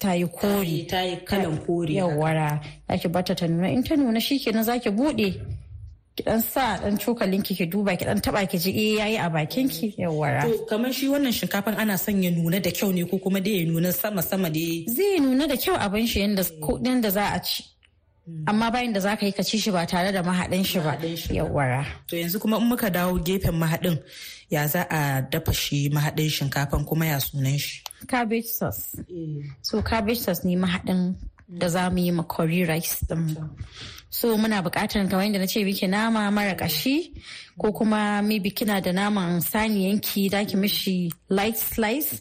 ta 0.00 0.12
yi 0.12 0.26
kori 0.28 0.86
ta 0.88 1.00
yi 1.02 1.16
kalan 1.24 1.58
kori 1.66 1.94
yawara 1.96 2.60
za 2.88 2.96
ki 2.96 3.08
bata 3.08 3.34
ta 3.34 3.46
nuna. 3.46 3.68
In 3.68 3.82
ta 3.82 3.94
nuna 3.96 4.18
shikenan 4.20 4.64
za 4.64 4.78
ki 4.78 4.90
buɗe 4.90 5.59
ki 6.16 6.22
dan 6.26 6.40
sa 6.42 6.76
dan 6.82 6.98
cokalin 6.98 7.42
ki 7.42 7.54
ki 7.54 7.66
duba 7.66 7.96
ki 7.98 8.04
dan 8.04 8.20
taba 8.20 8.46
ki 8.50 8.58
ji 8.58 8.70
eh 8.70 8.92
yayi 9.00 9.16
a 9.18 9.30
bakin 9.30 9.68
ki 9.68 9.94
yawara 9.98 10.42
to 10.44 10.64
kamar 10.68 10.92
shi 10.92 11.06
wannan 11.08 11.32
shinkafan 11.32 11.76
ana 11.78 11.96
son 11.98 12.22
ya 12.22 12.30
nuna 12.30 12.60
da 12.60 12.70
kyau 12.70 12.92
ne 12.92 13.04
ko 13.04 13.18
kuma 13.18 13.40
dai 13.40 13.62
ya 13.62 13.64
nuna 13.66 13.92
sama 13.92 14.22
sama 14.22 14.50
da 14.50 14.66
zai 14.96 15.18
nuna 15.20 15.46
da 15.46 15.56
kyau 15.56 15.76
abin 15.78 16.06
shi 16.06 16.20
yanda 16.20 16.42
yanda 16.84 17.10
za 17.10 17.24
a 17.34 17.40
ci. 17.40 17.64
Amma 18.46 18.70
bayan 18.70 18.92
da 18.92 19.00
za 19.00 19.16
ka 19.16 19.26
yi 19.26 19.32
ka 19.32 19.42
ci 19.42 19.58
shi 19.58 19.70
ba 19.70 19.86
tare 19.86 20.12
da 20.12 20.22
mahaɗin 20.22 20.64
shi 20.64 20.78
ba. 20.78 20.92
Yawara 21.34 21.84
to 22.06 22.16
yanzu 22.16 22.38
kuma 22.40 22.56
in 22.58 22.66
muka 22.68 22.90
dawo 22.90 23.18
gefen 23.26 23.54
mahaɗin 23.58 23.98
ya 24.50 24.66
za 24.66 24.82
a 24.90 25.22
dafa 25.30 25.52
shi 25.52 25.88
mahaɗin 25.90 26.30
shinkafan 26.30 26.86
kuma 26.86 27.06
ya 27.06 27.18
sunan 27.18 27.58
shi? 27.58 27.82
Cabbage 28.06 28.46
sauce. 28.46 28.96
So 29.62 29.82
cabbage 29.82 30.20
sauce 30.20 30.44
ne 30.44 30.54
mahaɗin 30.56 31.14
da 31.58 31.68
za 31.68 31.90
mu 31.90 31.98
yi 31.98 32.10
ma 32.12 32.22
curry 32.22 32.64
rice 32.64 32.96
din 33.08 33.36
so 34.10 34.36
muna 34.36 34.62
buƙatar 34.62 35.08
kamar 35.08 35.24
yadda 35.26 35.38
na 35.38 35.46
ce 35.46 35.64
miki 35.64 35.86
nama 35.86 36.30
mara 36.30 36.54
ƙashi 36.56 37.14
ko 37.58 37.72
kuma 37.72 38.20
maybe 38.22 38.50
kina 38.50 38.80
da 38.80 38.90
naman 38.92 39.40
saniyanki 39.40 40.28
da 40.30 40.44
ki 40.44 40.56
mishi 40.56 41.12
light 41.28 41.56
slice. 41.56 42.20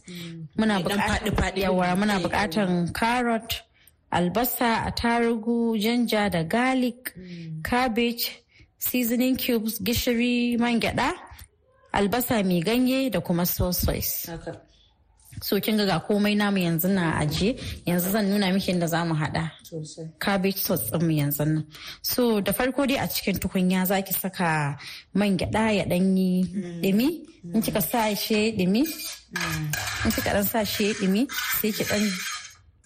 Muna 0.58 0.84
buƙatar 0.84 1.58
yawa 1.58 1.96
muna 1.98 2.20
buƙatar 2.22 2.94
carrot 2.94 3.62
albasa 4.12 4.86
attarugu 4.86 5.78
janja 5.82 6.30
da 6.30 6.44
garlic 6.44 7.14
cabbage 7.64 8.38
seasoning 8.78 9.36
cubes 9.38 9.80
gishiri 9.80 10.60
man 10.60 10.80
gyada 10.80 11.14
albasa 11.92 12.44
mai 12.46 12.62
ganye 12.62 13.10
da 13.12 13.20
kuma 13.20 13.46
sauce. 13.46 14.30
So 15.42 15.60
kin 15.60 15.78
ga 15.78 16.00
komai 16.00 16.36
namu 16.38 16.58
yanzu 16.60 16.90
na 16.90 17.20
ajiye. 17.22 17.52
Yanzu 17.88 18.12
zan 18.12 18.30
nuna 18.30 18.52
miki 18.54 18.72
inda 18.72 18.88
za 18.88 19.06
mu 19.06 19.14
hada 19.16 19.52
cabbage 20.20 20.58
sauce 20.58 20.90
din 20.92 21.02
mu 21.08 21.12
yanzu 21.22 21.46
nan. 21.46 21.66
So 22.02 22.42
da 22.42 22.52
farko 22.52 22.88
dai 22.88 22.98
a 23.04 23.08
cikin 23.08 23.40
tukunya 23.40 23.86
zaki 23.86 24.14
saka 24.14 24.78
man 25.14 25.38
gyada 25.38 25.72
ya 25.78 25.86
danyi 25.86 26.44
dimi 26.84 27.08
in 27.54 27.62
kika 27.62 27.82
sa 27.82 28.14
shi 28.16 28.52
dimi 28.58 28.84
in 30.06 30.12
kika 30.12 30.32
dan 30.34 30.44
sa 30.44 30.64
shi 30.64 30.94
dimi 31.00 31.28
sai 31.62 31.72
ki 31.72 31.84
dan 31.90 32.04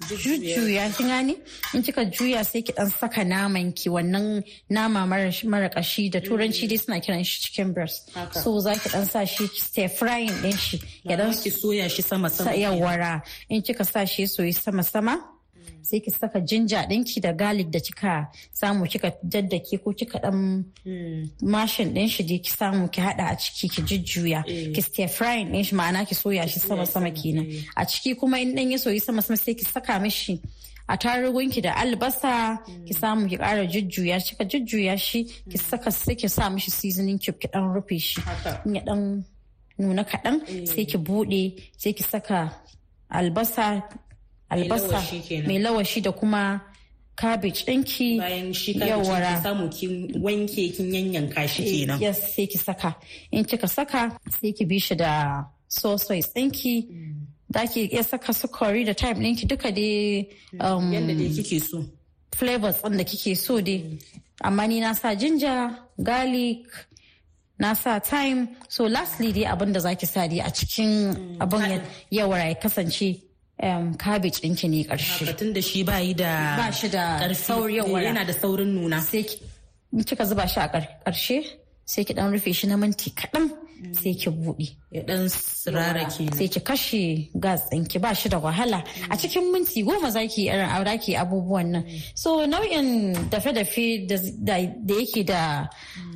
jujjuya 0.01 0.95
kin 0.97 1.07
gane? 1.07 1.35
In 1.73 1.81
kika 1.83 2.05
juya 2.11 2.45
sai 2.45 2.61
ki 2.61 2.73
dan 2.73 2.89
saka 2.89 3.21
naman 3.23 3.73
ki. 3.75 3.89
Wannan 3.89 4.43
nama 4.69 5.05
mara 5.05 5.69
kashi 5.69 6.09
da 6.09 6.19
turanci 6.19 6.67
dai 6.67 6.77
suna 6.77 6.99
kiran 6.99 7.25
shi 7.25 7.41
chicken 7.41 7.73
breast. 7.73 8.11
So 8.33 8.59
za 8.59 8.75
ki 8.75 8.89
dan 8.89 9.05
sa 9.05 9.25
shi 9.25 9.47
stir 9.47 9.89
frying 9.89 10.41
din 10.41 10.57
shi. 10.57 10.81
Ya 11.03 11.15
dan 11.15 11.33
ki 11.33 11.49
soya 11.49 11.89
shi 11.89 12.01
sama 12.01 12.29
sama 12.29 12.51
yawara 12.51 13.21
in 13.49 13.61
kika 13.61 13.85
sa 13.85 14.05
shi 14.05 14.23
soyi 14.23 14.53
sama 14.53 14.83
sama 14.83 15.32
sai 15.83 15.99
ki 15.99 16.11
saka 16.11 16.39
jinja 16.49 16.79
ɗinki 16.89 17.21
da 17.21 17.31
garlic 17.33 17.69
da 17.73 17.79
kika 17.79 18.27
samu 18.51 18.85
kika 18.91 19.09
daddake 19.23 19.77
ko 19.83 19.91
kika 19.93 20.19
dan 20.23 20.65
mashin 21.41 21.93
ɗin 21.93 22.09
shi 22.09 22.23
ki 22.45 22.51
samu 22.51 22.87
ki 22.93 23.01
hada 23.01 23.25
a 23.31 23.35
ciki 23.37 23.67
ki 23.73 23.81
jujjuya. 23.89 24.43
Ki 24.73 24.81
stir 24.81 25.07
frying 25.07 25.49
ɗin 25.51 25.63
shi 25.67 25.75
ma'ana 25.75 26.05
ki 26.07 26.15
soya 26.15 26.47
shi 26.47 26.59
sama 26.59 26.85
sama 26.85 27.11
kenan. 27.11 27.45
a 27.75 27.85
ciki 27.85 28.15
kuma 28.19 28.37
in 28.39 28.55
ɗan 28.55 28.71
ya 28.71 28.77
soyi 28.77 28.99
sama 29.01 29.21
sama 29.21 29.37
sai 29.37 29.53
ki 29.53 29.65
saka 29.65 29.99
mishi 29.99 30.39
a 30.87 30.97
tarugunki 30.97 31.61
da 31.61 31.73
albasa. 31.75 32.59
Ki 32.87 32.93
samu 32.93 33.27
ki 33.29 33.37
ƙara 33.37 33.63
jujjuya 33.67 34.17
kika 34.27 34.43
jujjuya 34.51 34.97
shi 34.97 35.23
ki 35.51 35.57
saka 35.57 35.91
sai 35.91 36.15
ki 36.15 36.27
sa 36.27 36.49
mishi 36.49 36.71
seasoning 36.71 37.19
cube 37.19 37.39
ki 37.39 37.47
dan 37.53 37.73
rufe 37.73 37.99
shi. 37.99 38.21
In 38.65 38.75
ya 38.75 38.81
dan 38.81 39.25
nuna 39.79 40.03
kaɗan 40.03 40.67
sai 40.67 40.85
ki 40.85 40.97
buɗe 40.97 41.41
sai 41.77 41.93
ki 41.93 42.03
saka 42.03 42.39
albasa 43.09 43.83
albasa 44.53 44.99
mai 45.47 45.59
lawashi 45.59 46.01
da 46.01 46.11
kuma 46.11 46.61
cabbage 47.15 47.65
ɗinki. 47.65 48.17
Bayan 48.17 48.53
shi 48.53 48.73
yawara 48.79 49.41
samu 49.43 49.69
kin 49.69 49.93
wanke 50.21 50.63
kin 50.75 50.91
yanyanka 50.93 51.47
shi 51.47 51.63
kenan. 51.63 51.99
yes 52.01 52.35
sai 52.35 52.45
ki 52.47 52.57
saka. 52.57 52.95
In 53.31 53.45
kika 53.45 53.67
saka 53.69 54.17
sai 54.29 54.51
ki 54.51 54.65
bi 54.65 54.77
shi 54.79 54.95
da 54.95 55.43
sauce 55.67 56.09
ɗinki. 56.35 56.75
Da 57.51 57.65
ki 57.67 57.85
iya 57.93 58.03
saka 58.03 58.33
su 58.33 58.47
curry 58.47 58.83
da 58.83 58.93
time 58.93 59.19
ɗinki 59.19 59.47
duka 59.47 59.71
dai 59.71 60.27
yadda 60.53 61.13
dai 61.19 61.29
kike 61.35 61.59
so. 61.61 61.85
flavors 62.35 62.81
ɗin 62.81 62.97
da 62.97 63.03
kike 63.03 63.35
so 63.37 63.61
dai. 63.61 63.99
Amma 64.41 64.67
ni 64.67 64.79
na 64.79 64.93
sa 64.93 65.13
ginger 65.15 65.69
garlic 66.01 66.65
na 67.59 67.73
sa 67.73 67.99
time 67.99 68.49
so 68.67 68.85
lastly 68.85 69.31
dai 69.31 69.45
abin 69.45 69.71
da 69.73 69.79
zaki 69.79 70.05
sa 70.05 70.27
dai 70.27 70.39
a 70.41 70.49
cikin 70.49 71.13
abin 71.39 71.81
yawara 72.11 72.45
ya 72.49 72.55
kasance 72.55 73.21
um, 73.61 73.95
cabbage 73.95 74.41
ɗinki 74.41 74.69
ne 74.69 74.83
ƙarshe. 74.83 75.25
Batun 75.25 75.53
da 75.53 75.61
shi 75.61 75.83
ba 75.83 75.99
yi 75.99 76.13
da 76.13 76.57
ba 76.57 76.71
shi 76.71 76.89
da 76.89 77.19
ƙarfi 77.19 77.77
yana 78.03 78.25
da 78.25 78.33
saurin 78.33 78.73
nuna. 78.73 79.01
Sai 79.01 79.23
kika 80.03 80.25
zuba 80.25 80.47
shi 80.47 80.59
a 80.59 80.67
ƙarshe 80.69 81.43
sai 81.85 82.03
ki 82.03 82.13
ɗan 82.13 82.31
rufe 82.31 82.53
shi 82.53 82.67
na 82.67 82.75
minti 82.77 83.09
kaɗan 83.11 83.49
sai 83.91 84.13
ki 84.15 84.29
buɗe. 84.29 84.67
Ya 84.91 85.01
ɗan 85.03 85.29
sirara 85.29 86.05
ke 86.05 86.23
Sai 86.35 86.47
ki 86.47 86.59
kashe 86.59 87.29
gas 87.39 87.61
ɗinki 87.71 87.99
ba 88.01 88.13
shi 88.15 88.29
da 88.29 88.39
wahala. 88.39 88.83
A 89.09 89.15
cikin 89.17 89.51
minti 89.51 89.83
goma 89.83 90.09
za 90.11 90.25
ki 90.27 90.47
irin 90.49 90.69
aura 90.69 90.97
ki 90.97 91.13
abubuwan 91.15 91.65
nan. 91.71 91.83
So 92.15 92.45
nau'in 92.45 93.13
dafe-dafe 93.29 94.07
da 94.07 94.55
yake 94.95 95.25
da 95.25 95.67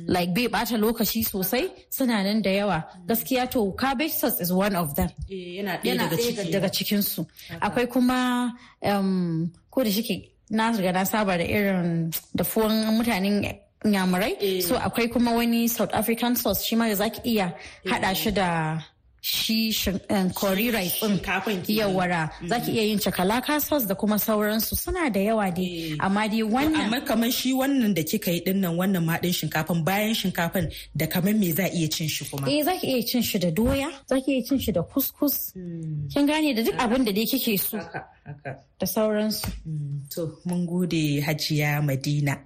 like 0.08 0.34
bai 0.34 0.46
bata 0.48 0.74
lokaci 0.76 1.20
sosai 1.24 1.64
suna 1.90 2.22
nan 2.24 2.40
da 2.42 2.50
yawa. 2.50 2.78
Gaskiya 3.06 3.50
to 3.50 3.72
cabbage 3.78 4.12
sauce 4.12 4.40
is 4.40 4.52
one 4.52 4.74
of 4.74 4.94
them. 4.96 5.10
Yana 5.30 5.78
ɗaya 5.82 6.50
daga 6.52 6.68
cikinsu. 6.76 7.26
Akwai 7.60 7.86
kuma 7.92 8.52
ko 9.70 9.84
da 9.84 9.90
shike 9.90 10.32
na 10.50 10.70
riga 10.72 10.92
na 10.92 11.04
saba 11.04 11.36
da 11.38 11.44
irin 11.44 12.10
dafuwan 12.36 12.96
mutanen 12.96 13.36
nyamurai 13.84 14.62
so 14.62 14.74
akwai 14.76 15.08
kuma 15.12 15.32
wani 15.32 15.68
south 15.68 15.92
african 15.94 16.34
sauce 16.36 16.64
shi 16.64 16.76
ma 16.76 16.88
da 16.88 16.94
zaki 16.94 17.20
iya 17.24 17.54
hada 17.86 18.14
shi 18.14 18.30
da 18.30 18.82
shi 19.20 19.72
curry 20.34 20.70
rice 20.70 21.00
din. 21.00 21.18
yawara. 21.78 22.30
Zaki 22.46 22.72
iya 22.72 22.82
yin 22.82 22.98
chakalaka 22.98 23.60
sauce 23.60 23.86
da 23.86 23.94
kuma 23.94 24.16
sauransu. 24.18 24.76
Suna 24.76 25.10
da 25.10 25.20
yawa 25.20 25.50
dai. 25.54 25.96
Amma 26.00 26.28
dai 26.28 26.42
wannan 26.42 26.84
amma 26.86 27.00
kamar 27.00 27.30
shi 27.30 27.52
wannan 27.52 27.94
da 27.94 28.02
kika 28.02 28.30
yi 28.32 28.40
ɗin 28.44 28.56
nan 28.60 28.76
wannan 28.76 29.04
maɗin 29.04 29.32
shinkafan 29.32 29.84
bayan 29.84 30.14
shinkafan 30.14 30.72
da 30.96 31.06
kamar 31.06 31.34
me 31.34 31.50
za 31.52 31.64
iya 31.68 31.88
cin 31.88 32.08
shi 32.08 32.24
kuma? 32.30 32.48
Eh 32.50 32.62
zaki 32.64 32.86
iya 32.86 33.02
cin 33.06 33.22
shi 33.22 33.38
da 33.38 33.50
doya 33.50 33.88
zaki 34.08 34.32
iya 34.32 34.42
cin 34.46 34.58
shi 34.58 34.72
da 34.72 34.82
kuskus. 34.82 35.52
Kin 36.12 36.26
gane 36.26 36.54
da 36.54 36.62
duk 36.62 36.74
abin 36.78 37.04
da 37.04 37.12
dai 37.12 37.26
kike 37.26 37.58
so. 37.58 37.78
Da 38.80 38.86
sauransu. 38.86 39.48
To, 40.14 40.38
mun 40.44 40.66
gode 40.66 41.20
hajiya 41.20 41.82
Madina. 41.82 42.38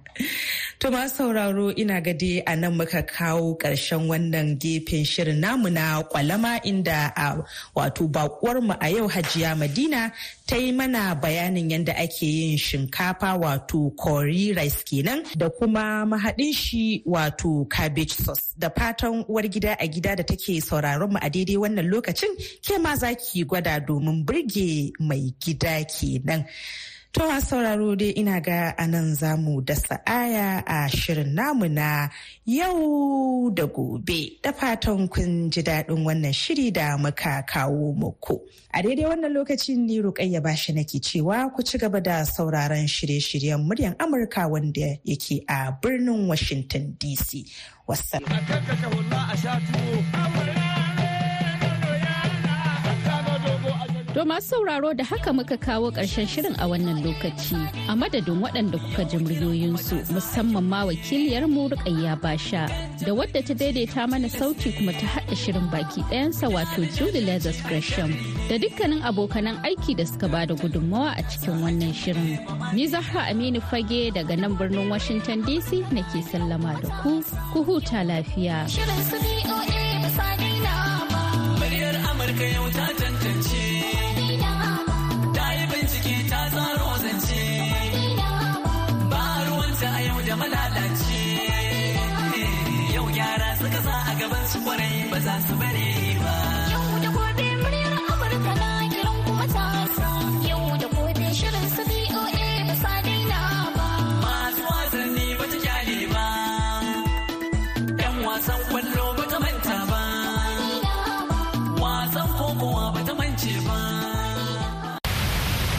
To, 0.79 0.91
ma 0.91 1.07
sauraro 1.07 1.69
ina 1.77 2.01
gade 2.01 2.41
a 2.45 2.55
nan 2.55 2.73
muka 2.77 3.03
kawo 3.03 3.55
ƙarshen 3.57 4.07
wannan 4.09 4.57
gefen 4.59 5.05
shirin 5.05 5.39
namu 5.39 5.69
na 5.69 6.01
kwalama 6.03 6.59
inda 6.65 7.11
a 7.15 7.37
wato 7.75 8.07
mu 8.63 8.73
a 8.81 8.87
yau 8.89 9.07
hajiya 9.07 9.55
Madina 9.57 10.11
ta 10.47 10.55
yi 10.57 10.71
mana 10.71 11.15
bayanin 11.15 11.69
yadda 11.69 11.93
ake 11.97 12.23
yin 12.25 12.57
shinkafa 12.57 13.37
wato 13.39 13.91
curry 13.97 14.53
rice 14.53 14.83
kenan 14.83 15.23
da 15.37 15.49
kuma 15.49 16.05
mahaɗin 16.05 16.53
shi 16.53 17.03
wato 17.05 17.65
cabbage 17.69 18.13
sauce. 18.13 18.53
Da 18.57 18.69
fatan 18.69 19.23
uwar 19.29 19.47
gida 19.47 19.77
a 19.79 19.87
gida 19.87 20.15
da 20.15 20.23
take 20.23 20.59
sauraron 20.61 21.11
mu 21.11 21.19
a 21.21 21.29
daidai 21.29 21.57
wannan 21.57 21.87
lokacin 21.89 22.33
ke 22.65 22.77
ma 22.81 22.95
za 22.95 23.13
ki 23.15 23.45
gwada 23.45 23.79
domin 23.79 24.25
burge 24.25 24.91
mai 24.99 25.33
gida 25.39 25.72
kenan. 25.83 26.45
To 27.13 27.21
sauraro 27.41 27.93
dai 27.95 28.09
ina 28.17 28.41
ga 28.41 28.73
a 28.75 28.87
nan 28.87 29.13
za 29.13 29.37
mu 29.37 29.61
dasa 29.61 30.01
aya 30.07 30.63
a 30.65 30.89
shirin 30.89 31.35
namu 31.35 31.69
na 31.69 32.09
yau 32.43 33.51
da 33.53 33.65
gobe 33.67 34.41
da 34.41 34.51
fatan 34.51 35.07
kun 35.07 35.51
ji 35.51 35.61
daɗin 35.61 36.01
wannan 36.05 36.33
shiri 36.33 36.71
da 36.73 36.97
muka 36.97 37.43
kawo 37.51 37.93
muku. 37.93 38.35
A 38.73 38.81
daidai 38.81 39.05
wannan 39.05 39.29
lokacin 39.31 39.85
ne 39.85 40.01
Rukayya 40.01 40.41
bashi 40.41 40.73
nake 40.73 40.97
cewa 41.05 41.53
ku 41.55 41.61
ci 41.61 41.77
gaba 41.77 42.01
da 42.01 42.25
sauraron 42.25 42.87
shirye-shiryen 42.89 43.61
muryan 43.61 43.93
Amurka 44.01 44.49
wanda 44.49 44.97
yake 45.05 45.45
a 45.47 45.69
birnin 45.79 46.27
Washington 46.27 46.97
DC. 46.97 47.45
Wasu. 47.87 48.17
To 54.13 54.25
masu 54.25 54.47
sauraro 54.49 54.93
da 54.93 55.03
haka 55.03 55.33
muka 55.33 55.57
kawo 55.57 55.89
ƙarshen 55.91 56.27
shirin 56.29 56.53
a 56.61 56.67
wannan 56.69 57.01
lokaci 57.01 57.57
a 57.89 57.95
madadin 57.97 58.37
waɗanda 58.45 58.77
kuka 58.77 59.05
ji 59.09 59.17
muryoyinsu 59.17 60.05
musamman 60.13 60.63
ma 60.69 60.85
wakiliyar 60.85 61.49
mu 61.49 61.67
Rukayya 61.67 62.21
Basha 62.21 62.67
da 63.01 63.09
wadda 63.11 63.41
ta 63.41 63.53
daidaita 63.57 64.05
mana 64.07 64.29
sauti 64.29 64.69
kuma 64.77 64.93
ta 64.93 65.07
haɗa 65.17 65.33
shirin 65.35 65.65
baki 65.73 66.05
ɗayansa 66.13 66.45
wato 66.53 66.85
Julie 66.95 67.25
Leathers 67.25 67.59
Gresham 67.65 68.13
da 68.49 68.57
dukkanin 68.61 69.01
abokanan 69.01 69.57
aiki 69.65 69.97
da 69.97 70.05
suka 70.05 70.27
ba 70.29 70.45
da 70.45 70.53
gudunmawa 70.53 71.17
a 71.17 71.23
cikin 71.25 71.57
wannan 71.65 71.89
shirin. 71.91 72.37
Ni 72.75 72.85
Zahra 72.85 73.33
Aminu 73.33 73.61
Fage 73.65 74.13
daga 74.13 74.37
nan 74.37 74.55
birnin 74.55 74.89
Washington 74.89 75.41
DC 75.41 75.81
nake 75.89 76.21
sallama 76.21 76.77
da 76.85 77.01
ku, 77.01 77.23
ku 77.51 77.63
huta 77.65 78.05
lafiya. 78.05 78.69
Shirin 78.69 79.01
su 79.09 79.17
BOA 79.17 80.05
ba 80.05 80.43
Amurka 82.13 82.45
yau 82.53 82.69
ta 82.69 83.02